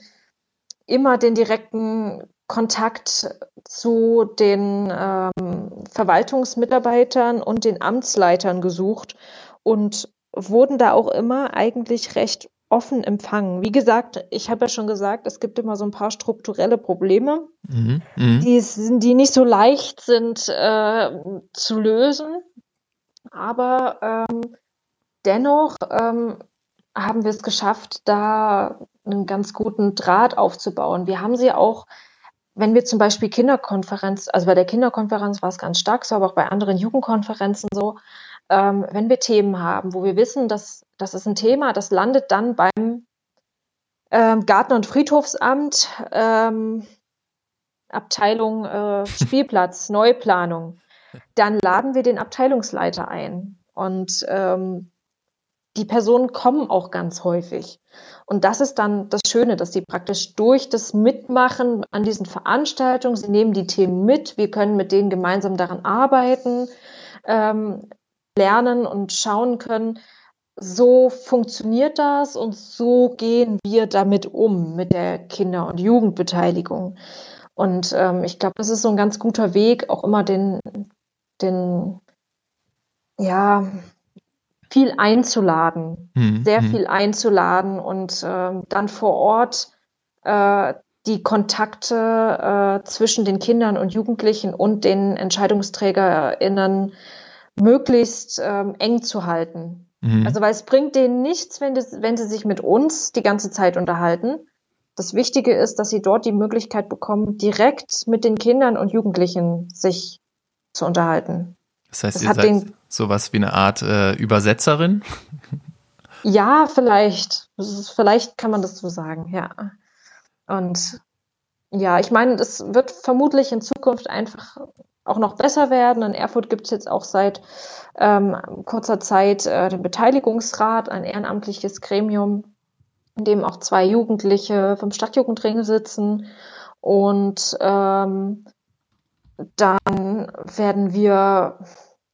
immer 0.86 1.18
den 1.18 1.34
direkten 1.34 2.22
Kontakt 2.46 3.28
zu 3.64 4.24
den 4.38 4.88
ähm, 4.96 5.84
Verwaltungsmitarbeitern 5.90 7.42
und 7.42 7.64
den 7.64 7.82
Amtsleitern 7.82 8.60
gesucht 8.60 9.16
und 9.64 10.08
wurden 10.34 10.78
da 10.78 10.92
auch 10.92 11.08
immer 11.08 11.54
eigentlich 11.54 12.14
recht 12.14 12.51
offen 12.72 13.04
empfangen. 13.04 13.62
Wie 13.62 13.70
gesagt, 13.70 14.24
ich 14.30 14.48
habe 14.50 14.64
ja 14.64 14.68
schon 14.68 14.86
gesagt, 14.86 15.26
es 15.26 15.40
gibt 15.40 15.58
immer 15.58 15.76
so 15.76 15.84
ein 15.84 15.90
paar 15.90 16.10
strukturelle 16.10 16.78
Probleme, 16.78 17.46
mhm, 17.68 18.00
mh. 18.16 18.38
die, 18.38 18.98
die 18.98 19.14
nicht 19.14 19.34
so 19.34 19.44
leicht 19.44 20.00
sind 20.00 20.48
äh, 20.48 21.10
zu 21.52 21.78
lösen. 21.78 22.42
Aber 23.30 24.26
ähm, 24.30 24.56
dennoch 25.26 25.76
ähm, 25.90 26.38
haben 26.96 27.24
wir 27.24 27.30
es 27.30 27.42
geschafft, 27.42 28.08
da 28.08 28.80
einen 29.04 29.26
ganz 29.26 29.52
guten 29.52 29.94
Draht 29.94 30.38
aufzubauen. 30.38 31.06
Wir 31.06 31.20
haben 31.20 31.36
sie 31.36 31.52
auch, 31.52 31.86
wenn 32.54 32.74
wir 32.74 32.86
zum 32.86 32.98
Beispiel 32.98 33.28
Kinderkonferenz, 33.28 34.28
also 34.32 34.46
bei 34.46 34.54
der 34.54 34.64
Kinderkonferenz 34.64 35.42
war 35.42 35.50
es 35.50 35.58
ganz 35.58 35.78
stark, 35.78 36.06
so 36.06 36.14
aber 36.14 36.26
auch 36.26 36.34
bei 36.34 36.48
anderen 36.48 36.78
Jugendkonferenzen 36.78 37.68
so, 37.72 37.98
ähm, 38.48 38.86
wenn 38.90 39.10
wir 39.10 39.18
Themen 39.18 39.58
haben, 39.62 39.92
wo 39.92 40.04
wir 40.04 40.16
wissen, 40.16 40.48
dass 40.48 40.84
das 41.02 41.14
ist 41.14 41.26
ein 41.26 41.34
Thema, 41.34 41.72
das 41.72 41.90
landet 41.90 42.30
dann 42.30 42.54
beim 42.54 43.06
ähm, 44.12 44.46
Garten- 44.46 44.74
und 44.74 44.86
Friedhofsamt, 44.86 45.88
ähm, 46.12 46.86
Abteilung 47.88 48.64
äh, 48.64 49.06
Spielplatz, 49.22 49.90
Neuplanung. 49.90 50.78
Dann 51.34 51.58
laden 51.58 51.94
wir 51.94 52.02
den 52.02 52.18
Abteilungsleiter 52.18 53.08
ein. 53.08 53.58
Und 53.74 54.24
ähm, 54.28 54.92
die 55.76 55.86
Personen 55.86 56.32
kommen 56.32 56.70
auch 56.70 56.90
ganz 56.90 57.24
häufig. 57.24 57.80
Und 58.24 58.44
das 58.44 58.60
ist 58.60 58.78
dann 58.78 59.08
das 59.08 59.22
Schöne, 59.26 59.56
dass 59.56 59.72
sie 59.72 59.80
praktisch 59.82 60.34
durch 60.34 60.68
das 60.68 60.94
Mitmachen 60.94 61.84
an 61.90 62.04
diesen 62.04 62.26
Veranstaltungen, 62.26 63.16
sie 63.16 63.30
nehmen 63.30 63.54
die 63.54 63.66
Themen 63.66 64.04
mit, 64.04 64.36
wir 64.36 64.50
können 64.50 64.76
mit 64.76 64.92
denen 64.92 65.10
gemeinsam 65.10 65.56
daran 65.56 65.84
arbeiten. 65.84 66.68
Ähm, 67.24 67.88
lernen 68.36 68.86
und 68.86 69.12
schauen 69.12 69.58
können, 69.58 69.98
so 70.56 71.10
funktioniert 71.10 71.98
das 71.98 72.36
und 72.36 72.54
so 72.54 73.14
gehen 73.16 73.58
wir 73.64 73.86
damit 73.86 74.26
um, 74.26 74.76
mit 74.76 74.92
der 74.92 75.18
Kinder- 75.18 75.66
und 75.66 75.80
Jugendbeteiligung. 75.80 76.96
Und 77.54 77.94
ähm, 77.96 78.24
ich 78.24 78.38
glaube, 78.38 78.54
das 78.56 78.68
ist 78.68 78.82
so 78.82 78.88
ein 78.88 78.96
ganz 78.96 79.18
guter 79.18 79.54
Weg, 79.54 79.88
auch 79.90 80.04
immer 80.04 80.22
den, 80.24 80.60
den, 81.40 82.00
ja, 83.18 83.66
viel 84.70 84.94
einzuladen, 84.96 86.10
mhm. 86.14 86.44
sehr 86.44 86.62
mhm. 86.62 86.70
viel 86.70 86.86
einzuladen 86.86 87.78
und 87.78 88.22
äh, 88.22 88.52
dann 88.68 88.88
vor 88.88 89.14
Ort 89.14 89.70
äh, 90.24 90.74
die 91.06 91.22
Kontakte 91.22 92.80
äh, 92.82 92.84
zwischen 92.88 93.24
den 93.24 93.38
Kindern 93.38 93.76
und 93.76 93.92
Jugendlichen 93.92 94.54
und 94.54 94.84
den 94.84 95.16
EntscheidungsträgerInnen 95.16 96.92
möglichst 97.60 98.40
ähm, 98.42 98.76
eng 98.78 99.02
zu 99.02 99.26
halten. 99.26 99.91
Mhm. 100.02 100.26
Also, 100.26 100.40
weil 100.40 100.50
es 100.50 100.64
bringt 100.64 100.94
denen 100.94 101.22
nichts, 101.22 101.60
wenn, 101.60 101.74
das, 101.74 102.02
wenn 102.02 102.16
sie 102.16 102.26
sich 102.26 102.44
mit 102.44 102.60
uns 102.60 103.12
die 103.12 103.22
ganze 103.22 103.50
Zeit 103.50 103.76
unterhalten. 103.76 104.46
Das 104.94 105.14
Wichtige 105.14 105.54
ist, 105.54 105.78
dass 105.78 105.88
sie 105.88 106.02
dort 106.02 106.26
die 106.26 106.32
Möglichkeit 106.32 106.90
bekommen, 106.90 107.38
direkt 107.38 108.06
mit 108.06 108.24
den 108.24 108.36
Kindern 108.36 108.76
und 108.76 108.92
Jugendlichen 108.92 109.70
sich 109.72 110.20
zu 110.74 110.84
unterhalten. 110.84 111.56
Das 111.88 112.04
heißt, 112.04 112.16
das 112.16 112.22
ihr 112.22 112.34
seid 112.34 112.66
sowas 112.88 113.32
wie 113.32 113.38
eine 113.38 113.54
Art 113.54 113.80
äh, 113.82 114.12
Übersetzerin? 114.12 115.02
Ja, 116.24 116.68
vielleicht. 116.72 117.48
Ist, 117.56 117.90
vielleicht 117.90 118.38
kann 118.38 118.52
man 118.52 118.62
das 118.62 118.78
so 118.78 118.88
sagen, 118.88 119.32
ja. 119.32 119.50
Und 120.46 121.00
ja, 121.70 121.98
ich 121.98 122.10
meine, 122.10 122.34
es 122.34 122.60
wird 122.74 122.90
vermutlich 122.90 123.50
in 123.50 123.60
Zukunft 123.60 124.08
einfach 124.08 124.56
auch 125.04 125.18
noch 125.18 125.36
besser 125.36 125.70
werden. 125.70 126.02
In 126.02 126.14
Erfurt 126.14 126.48
gibt 126.50 126.64
es 126.64 126.70
jetzt 126.70 126.90
auch 126.90 127.04
seit 127.04 127.42
ähm, 127.98 128.36
kurzer 128.64 129.00
Zeit 129.00 129.46
äh, 129.46 129.68
den 129.68 129.82
Beteiligungsrat, 129.82 130.88
ein 130.88 131.04
ehrenamtliches 131.04 131.80
Gremium, 131.80 132.44
in 133.16 133.24
dem 133.24 133.44
auch 133.44 133.58
zwei 133.58 133.84
Jugendliche 133.84 134.76
vom 134.76 134.92
Stadtjugendring 134.92 135.64
sitzen. 135.64 136.26
Und 136.80 137.56
ähm, 137.60 138.44
dann 139.56 140.32
werden 140.56 140.92
wir, 140.92 141.58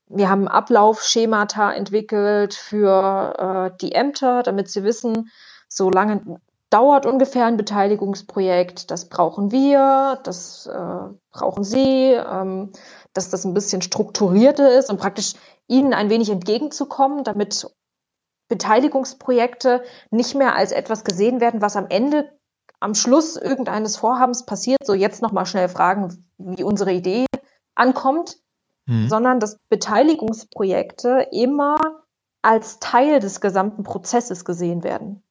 wir 0.09 0.31
haben 0.31 0.49
Ablaufschemata 0.49 1.73
entwickelt 1.73 2.55
für 2.55 3.71
äh, 3.73 3.77
die 3.81 3.93
Ämter, 3.93 4.43
damit 4.43 4.69
sie 4.69 4.85
wissen, 4.85 5.31
so 5.69 5.91
lange 5.91 6.41
dauert 6.71 7.07
ungefähr 7.07 7.47
ein 7.47 7.57
Beteiligungsprojekt. 7.57 8.91
Das 8.91 9.09
brauchen 9.09 9.51
wir, 9.51 10.21
das 10.25 10.67
äh, 10.67 11.15
brauchen 11.33 11.65
Sie, 11.65 12.13
ähm, 12.13 12.73
dass 13.15 13.31
das 13.31 13.45
ein 13.45 13.55
bisschen 13.55 13.83
strukturierter 13.83 14.79
ist 14.79 14.91
und 14.91 15.01
praktisch 15.01 15.35
Ihnen 15.67 15.95
ein 15.95 16.11
wenig 16.11 16.31
entgegenzukommen, 16.31 17.25
damit 17.25 17.71
Beteiligungsprojekte 18.49 19.83
nicht 20.11 20.35
mehr 20.35 20.55
als 20.55 20.73
etwas 20.73 21.05
gesehen 21.05 21.41
werden, 21.41 21.61
was 21.61 21.77
am 21.77 21.87
Ende, 21.89 22.31
am 22.81 22.95
Schluss 22.95 23.37
irgendeines 23.37 23.97
Vorhabens 23.97 24.47
passiert, 24.47 24.85
so 24.85 24.95
jetzt 24.95 25.21
nochmal 25.21 25.47
schnell 25.47 25.69
fragen, 25.69 26.27
wie 26.39 26.63
unsere 26.63 26.93
Idee 26.93 27.27
ankommt, 27.75 28.39
mhm. 28.87 29.09
sondern 29.09 29.41
dass 29.41 29.59
Beteiligungsprojekte 29.69 31.29
immer 31.33 31.79
als 32.41 32.79
Teil 32.79 33.21
des 33.21 33.41
gesamten 33.41 33.83
Prozesses 33.83 34.45
gesehen 34.45 34.85
werden 34.85 35.23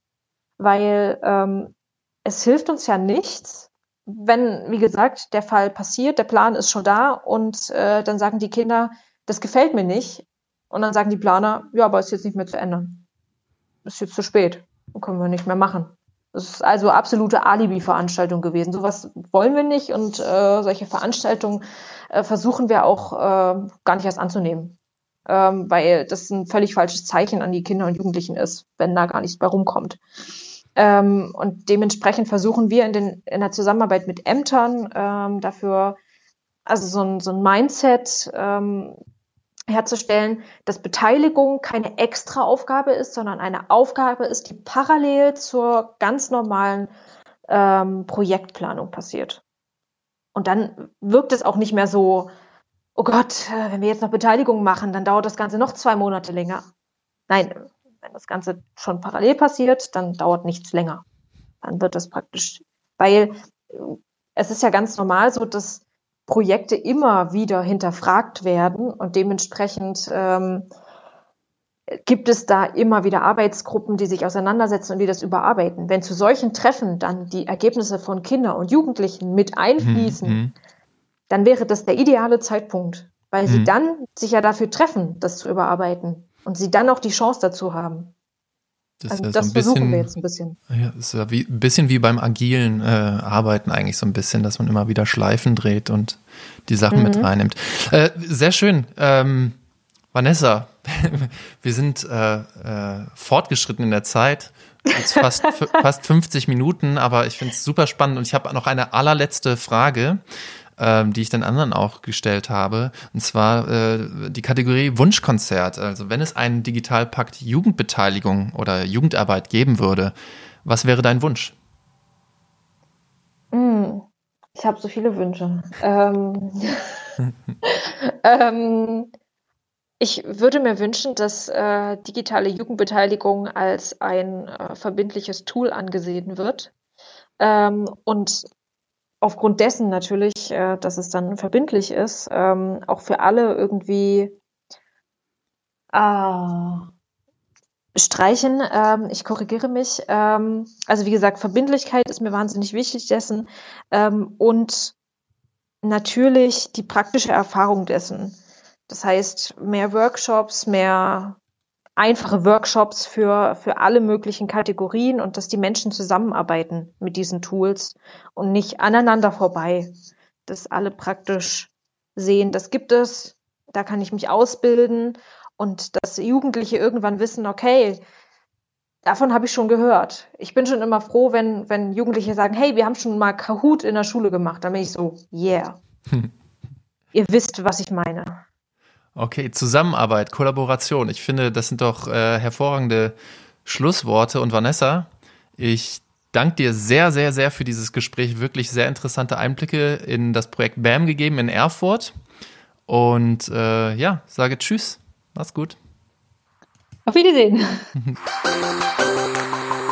weil 0.57 1.19
ähm, 1.23 1.75
es 2.23 2.43
hilft 2.43 2.69
uns 2.69 2.87
ja 2.87 2.97
nichts, 2.97 3.71
wenn, 4.05 4.71
wie 4.71 4.79
gesagt, 4.79 5.33
der 5.33 5.41
Fall 5.41 5.69
passiert, 5.69 6.17
der 6.17 6.23
Plan 6.23 6.55
ist 6.55 6.71
schon 6.71 6.83
da 6.83 7.11
und 7.11 7.69
äh, 7.71 8.03
dann 8.03 8.19
sagen 8.19 8.39
die 8.39 8.49
Kinder, 8.49 8.91
das 9.25 9.41
gefällt 9.41 9.73
mir 9.73 9.83
nicht. 9.83 10.25
Und 10.69 10.81
dann 10.81 10.93
sagen 10.93 11.09
die 11.09 11.17
Planer, 11.17 11.63
ja, 11.73 11.85
aber 11.85 11.99
ist 11.99 12.11
jetzt 12.11 12.25
nicht 12.25 12.35
mehr 12.35 12.45
zu 12.45 12.57
ändern. 12.57 13.05
Ist 13.83 14.01
jetzt 14.01 14.15
zu 14.15 14.21
spät. 14.21 14.63
Können 15.01 15.19
wir 15.19 15.29
nicht 15.29 15.47
mehr 15.47 15.55
machen. 15.55 15.85
Das 16.33 16.43
ist 16.43 16.63
also 16.63 16.89
absolute 16.89 17.45
Alibi-Veranstaltung 17.45 18.41
gewesen. 18.41 18.73
Sowas 18.73 19.11
wollen 19.31 19.55
wir 19.55 19.63
nicht 19.63 19.91
und 19.91 20.19
äh, 20.19 20.61
solche 20.63 20.85
Veranstaltungen 20.85 21.63
äh, 22.09 22.23
versuchen 22.23 22.69
wir 22.69 22.85
auch 22.85 23.13
äh, 23.13 23.67
gar 23.83 23.95
nicht 23.95 24.05
erst 24.05 24.19
anzunehmen. 24.19 24.77
Ähm, 25.27 25.69
weil 25.69 26.05
das 26.05 26.29
ein 26.29 26.45
völlig 26.45 26.73
falsches 26.73 27.05
Zeichen 27.05 27.41
an 27.41 27.51
die 27.51 27.63
Kinder 27.63 27.87
und 27.87 27.95
Jugendlichen 27.95 28.37
ist, 28.37 28.65
wenn 28.77 28.95
da 28.95 29.05
gar 29.07 29.21
nichts 29.21 29.37
bei 29.37 29.47
rumkommt. 29.47 29.99
Ähm, 30.77 31.33
und 31.33 31.69
dementsprechend 31.69 32.27
versuchen 32.27 32.69
wir 32.69 32.85
in, 32.85 32.93
den, 32.93 33.23
in 33.25 33.39
der 33.39 33.49
Zusammenarbeit 33.49 34.05
mit 34.05 34.27
Ämtern 34.27 34.89
ähm, 34.93 35.41
dafür, 35.41 35.97
also 36.65 36.87
so 36.87 37.01
ein, 37.01 37.19
so 37.19 37.31
ein 37.31 37.41
Mindset 37.41 38.29
ähm, 38.35 38.95
herzustellen, 39.67 40.43
dass 40.65 40.83
Beteiligung 40.83 41.61
keine 41.61 41.97
extra 41.97 42.43
Aufgabe 42.43 42.91
ist, 42.91 43.15
sondern 43.15 43.39
eine 43.39 43.71
Aufgabe 43.71 44.25
ist, 44.25 44.51
die 44.51 44.53
parallel 44.53 45.33
zur 45.33 45.95
ganz 45.97 46.29
normalen 46.29 46.89
ähm, 47.49 48.05
Projektplanung 48.05 48.91
passiert. 48.91 49.43
Und 50.33 50.45
dann 50.45 50.91
wirkt 51.01 51.31
es 51.31 51.41
auch 51.41 51.55
nicht 51.55 51.73
mehr 51.73 51.87
so, 51.87 52.29
oh 52.93 53.03
Gott, 53.03 53.49
äh, 53.49 53.71
wenn 53.71 53.81
wir 53.81 53.87
jetzt 53.87 54.03
noch 54.03 54.11
Beteiligung 54.11 54.61
machen, 54.61 54.93
dann 54.93 55.05
dauert 55.05 55.25
das 55.25 55.37
Ganze 55.37 55.57
noch 55.57 55.71
zwei 55.71 55.95
Monate 55.95 56.31
länger. 56.31 56.63
Nein, 57.27 57.51
wenn 58.07 58.13
das 58.13 58.27
Ganze 58.27 58.63
schon 58.75 59.01
parallel 59.01 59.35
passiert, 59.35 59.95
dann 59.95 60.13
dauert 60.13 60.45
nichts 60.45 60.71
länger. 60.71 61.03
Dann 61.61 61.81
wird 61.81 61.95
das 61.95 62.09
praktisch, 62.09 62.63
weil 62.97 63.31
äh, 63.69 63.77
es 64.35 64.51
ist 64.51 64.63
ja 64.63 64.69
ganz 64.69 64.97
normal 64.97 65.31
so, 65.33 65.45
dass 65.45 65.85
Projekte 66.25 66.75
immer 66.75 67.33
wieder 67.33 67.61
hinterfragt 67.61 68.43
werden 68.43 68.91
und 68.91 69.15
dementsprechend 69.15 70.09
ähm, 70.11 70.69
gibt 72.05 72.27
es 72.27 72.45
da 72.45 72.65
immer 72.65 73.03
wieder 73.05 73.21
Arbeitsgruppen, 73.21 73.97
die 73.97 74.05
sich 74.05 74.25
auseinandersetzen 74.25 74.93
und 74.93 74.99
die 74.99 75.05
das 75.05 75.23
überarbeiten. 75.23 75.89
Wenn 75.89 76.01
zu 76.01 76.13
solchen 76.13 76.53
Treffen 76.53 76.99
dann 76.99 77.29
die 77.29 77.47
Ergebnisse 77.47 77.97
von 77.97 78.23
Kindern 78.23 78.57
und 78.57 78.71
Jugendlichen 78.71 79.35
mit 79.35 79.57
einfließen, 79.57 80.29
mhm. 80.29 80.53
dann 81.29 81.45
wäre 81.45 81.65
das 81.65 81.85
der 81.85 81.97
ideale 81.97 82.39
Zeitpunkt, 82.39 83.09
weil 83.31 83.43
mhm. 83.43 83.47
sie 83.47 83.63
dann 83.63 84.05
sich 84.17 84.31
ja 84.31 84.41
dafür 84.41 84.69
treffen, 84.69 85.19
das 85.19 85.37
zu 85.37 85.49
überarbeiten 85.49 86.26
und 86.47 86.57
sie 86.57 86.71
dann 86.71 86.89
auch 86.89 86.99
die 86.99 87.09
Chance 87.09 87.41
dazu 87.41 87.73
haben. 87.73 88.15
Das, 89.01 89.11
also 89.11 89.29
das 89.29 89.47
so 89.47 89.51
versuchen 89.51 89.73
bisschen, 89.73 89.91
wir 89.91 89.97
jetzt 89.99 90.15
ein 90.15 90.21
bisschen. 90.21 90.57
Ja, 90.69 90.93
ist 90.97 91.13
ja 91.13 91.29
wie, 91.29 91.41
ein 91.41 91.59
bisschen 91.59 91.89
wie 91.89 91.99
beim 91.99 92.17
agilen 92.17 92.79
äh, 92.79 92.85
Arbeiten 92.85 93.69
eigentlich 93.69 93.97
so 93.97 94.05
ein 94.05 94.13
bisschen, 94.13 94.43
dass 94.43 94.57
man 94.57 94.69
immer 94.69 94.87
wieder 94.87 95.05
Schleifen 95.05 95.55
dreht 95.55 95.89
und 95.89 96.17
die 96.69 96.75
Sachen 96.75 96.99
mhm. 96.99 97.03
mit 97.03 97.21
reinnimmt. 97.21 97.55
Äh, 97.91 98.11
sehr 98.17 98.53
schön. 98.53 98.87
Ähm, 98.97 99.51
Vanessa, 100.13 100.69
wir 101.61 101.73
sind 101.73 102.05
äh, 102.05 102.37
äh, 102.37 103.05
fortgeschritten 103.13 103.83
in 103.83 103.91
der 103.91 104.03
Zeit. 104.03 104.51
Jetzt 104.85 105.13
fast, 105.13 105.43
fast 105.81 106.07
50 106.07 106.47
Minuten, 106.47 106.97
aber 106.97 107.27
ich 107.27 107.37
finde 107.37 107.53
es 107.53 107.63
super 107.65 107.87
spannend 107.87 108.17
und 108.17 108.25
ich 108.25 108.33
habe 108.33 108.51
noch 108.53 108.67
eine 108.67 108.93
allerletzte 108.93 109.57
Frage 109.57 110.19
ähm, 110.79 111.13
die 111.13 111.21
ich 111.21 111.29
den 111.29 111.43
anderen 111.43 111.73
auch 111.73 112.01
gestellt 112.01 112.49
habe. 112.49 112.91
Und 113.13 113.21
zwar 113.21 113.67
äh, 113.67 114.29
die 114.29 114.41
Kategorie 114.41 114.97
Wunschkonzert. 114.97 115.79
Also 115.79 116.09
wenn 116.09 116.21
es 116.21 116.35
einen 116.35 116.63
Digitalpakt 116.63 117.41
Jugendbeteiligung 117.41 118.53
oder 118.53 118.83
Jugendarbeit 118.83 119.49
geben 119.49 119.79
würde, 119.79 120.13
was 120.63 120.85
wäre 120.85 121.01
dein 121.01 121.21
Wunsch? 121.21 121.55
Mm, 123.51 124.01
ich 124.53 124.65
habe 124.65 124.79
so 124.79 124.87
viele 124.87 125.15
Wünsche. 125.15 125.63
Ähm, 125.81 126.51
ähm, 128.23 129.11
ich 129.99 130.23
würde 130.25 130.59
mir 130.59 130.77
wünschen, 130.77 131.15
dass 131.15 131.49
äh, 131.49 131.97
digitale 132.03 132.49
Jugendbeteiligung 132.49 133.47
als 133.47 133.99
ein 133.99 134.47
äh, 134.47 134.75
verbindliches 134.75 135.45
Tool 135.45 135.71
angesehen 135.71 136.37
wird 136.37 136.71
ähm, 137.39 137.89
und 138.03 138.45
aufgrund 139.19 139.59
dessen 139.59 139.89
natürlich, 139.89 140.51
äh, 140.51 140.77
dass 140.77 140.97
es 140.97 141.09
dann 141.09 141.37
verbindlich 141.37 141.91
ist, 141.91 142.29
ähm, 142.31 142.81
auch 142.87 143.01
für 143.01 143.19
alle 143.19 143.55
irgendwie 143.55 144.31
äh, 145.91 146.39
streichen. 147.95 148.61
Ähm, 148.71 149.07
ich 149.09 149.23
korrigiere 149.23 149.67
mich. 149.67 150.03
Ähm, 150.07 150.67
also 150.85 151.05
wie 151.05 151.11
gesagt, 151.11 151.39
Verbindlichkeit 151.39 152.09
ist 152.09 152.21
mir 152.21 152.31
wahnsinnig 152.31 152.73
wichtig 152.73 153.07
dessen 153.07 153.49
ähm, 153.91 154.35
und 154.37 154.95
natürlich 155.81 156.71
die 156.73 156.83
praktische 156.83 157.31
Erfahrung 157.31 157.85
dessen. 157.85 158.35
Das 158.87 159.03
heißt, 159.03 159.59
mehr 159.59 159.93
Workshops, 159.93 160.67
mehr 160.67 161.37
einfache 161.97 162.45
Workshops 162.45 163.07
für, 163.07 163.55
für 163.55 163.77
alle 163.77 163.99
möglichen 163.99 164.47
Kategorien 164.47 165.19
und 165.19 165.35
dass 165.35 165.47
die 165.47 165.57
Menschen 165.57 165.91
zusammenarbeiten 165.91 166.93
mit 166.99 167.17
diesen 167.17 167.41
Tools 167.41 167.95
und 168.35 168.51
nicht 168.51 168.79
aneinander 168.79 169.31
vorbei. 169.31 169.91
Dass 170.45 170.67
alle 170.67 170.91
praktisch 170.91 171.69
sehen, 172.15 172.51
das 172.51 172.69
gibt 172.69 172.91
es, 172.91 173.35
da 173.73 173.83
kann 173.83 173.99
ich 173.99 174.13
mich 174.13 174.29
ausbilden 174.29 175.17
und 175.57 175.97
dass 176.01 176.17
Jugendliche 176.17 176.77
irgendwann 176.77 177.19
wissen, 177.19 177.47
okay, 177.47 177.99
davon 179.01 179.33
habe 179.33 179.47
ich 179.47 179.51
schon 179.51 179.67
gehört. 179.67 180.27
Ich 180.37 180.53
bin 180.53 180.67
schon 180.67 180.83
immer 180.83 181.01
froh, 181.01 181.31
wenn, 181.31 181.67
wenn 181.67 181.93
Jugendliche 181.93 182.35
sagen, 182.35 182.53
hey, 182.53 182.75
wir 182.75 182.85
haben 182.85 182.95
schon 182.95 183.17
mal 183.17 183.33
Kahoot 183.33 183.83
in 183.83 183.95
der 183.95 184.03
Schule 184.03 184.29
gemacht. 184.29 184.63
Dann 184.63 184.73
bin 184.73 184.83
ich 184.83 184.91
so, 184.91 185.15
yeah. 185.33 185.81
Ihr 187.11 187.25
wisst, 187.29 187.63
was 187.63 187.79
ich 187.79 187.89
meine. 187.89 188.46
Okay, 189.17 189.49
Zusammenarbeit, 189.49 190.31
Kollaboration. 190.31 191.09
Ich 191.09 191.23
finde, 191.23 191.51
das 191.51 191.69
sind 191.69 191.81
doch 191.81 192.07
äh, 192.07 192.39
hervorragende 192.39 193.13
Schlussworte. 193.65 194.39
Und 194.41 194.51
Vanessa, 194.51 195.07
ich 195.55 196.01
danke 196.31 196.57
dir 196.57 196.71
sehr, 196.71 197.11
sehr, 197.11 197.33
sehr 197.33 197.49
für 197.49 197.63
dieses 197.63 197.93
Gespräch. 197.93 198.39
Wirklich 198.39 198.69
sehr 198.69 198.87
interessante 198.87 199.39
Einblicke 199.39 199.95
in 199.95 200.33
das 200.33 200.51
Projekt 200.51 200.83
BAM 200.83 201.07
gegeben 201.07 201.39
in 201.39 201.49
Erfurt. 201.49 202.13
Und 202.85 203.49
äh, 203.49 203.95
ja, 203.95 204.21
sage 204.27 204.59
Tschüss. 204.59 204.99
Mach's 205.33 205.55
gut. 205.55 205.77
Auf 207.05 207.15
Wiedersehen. 207.15 207.65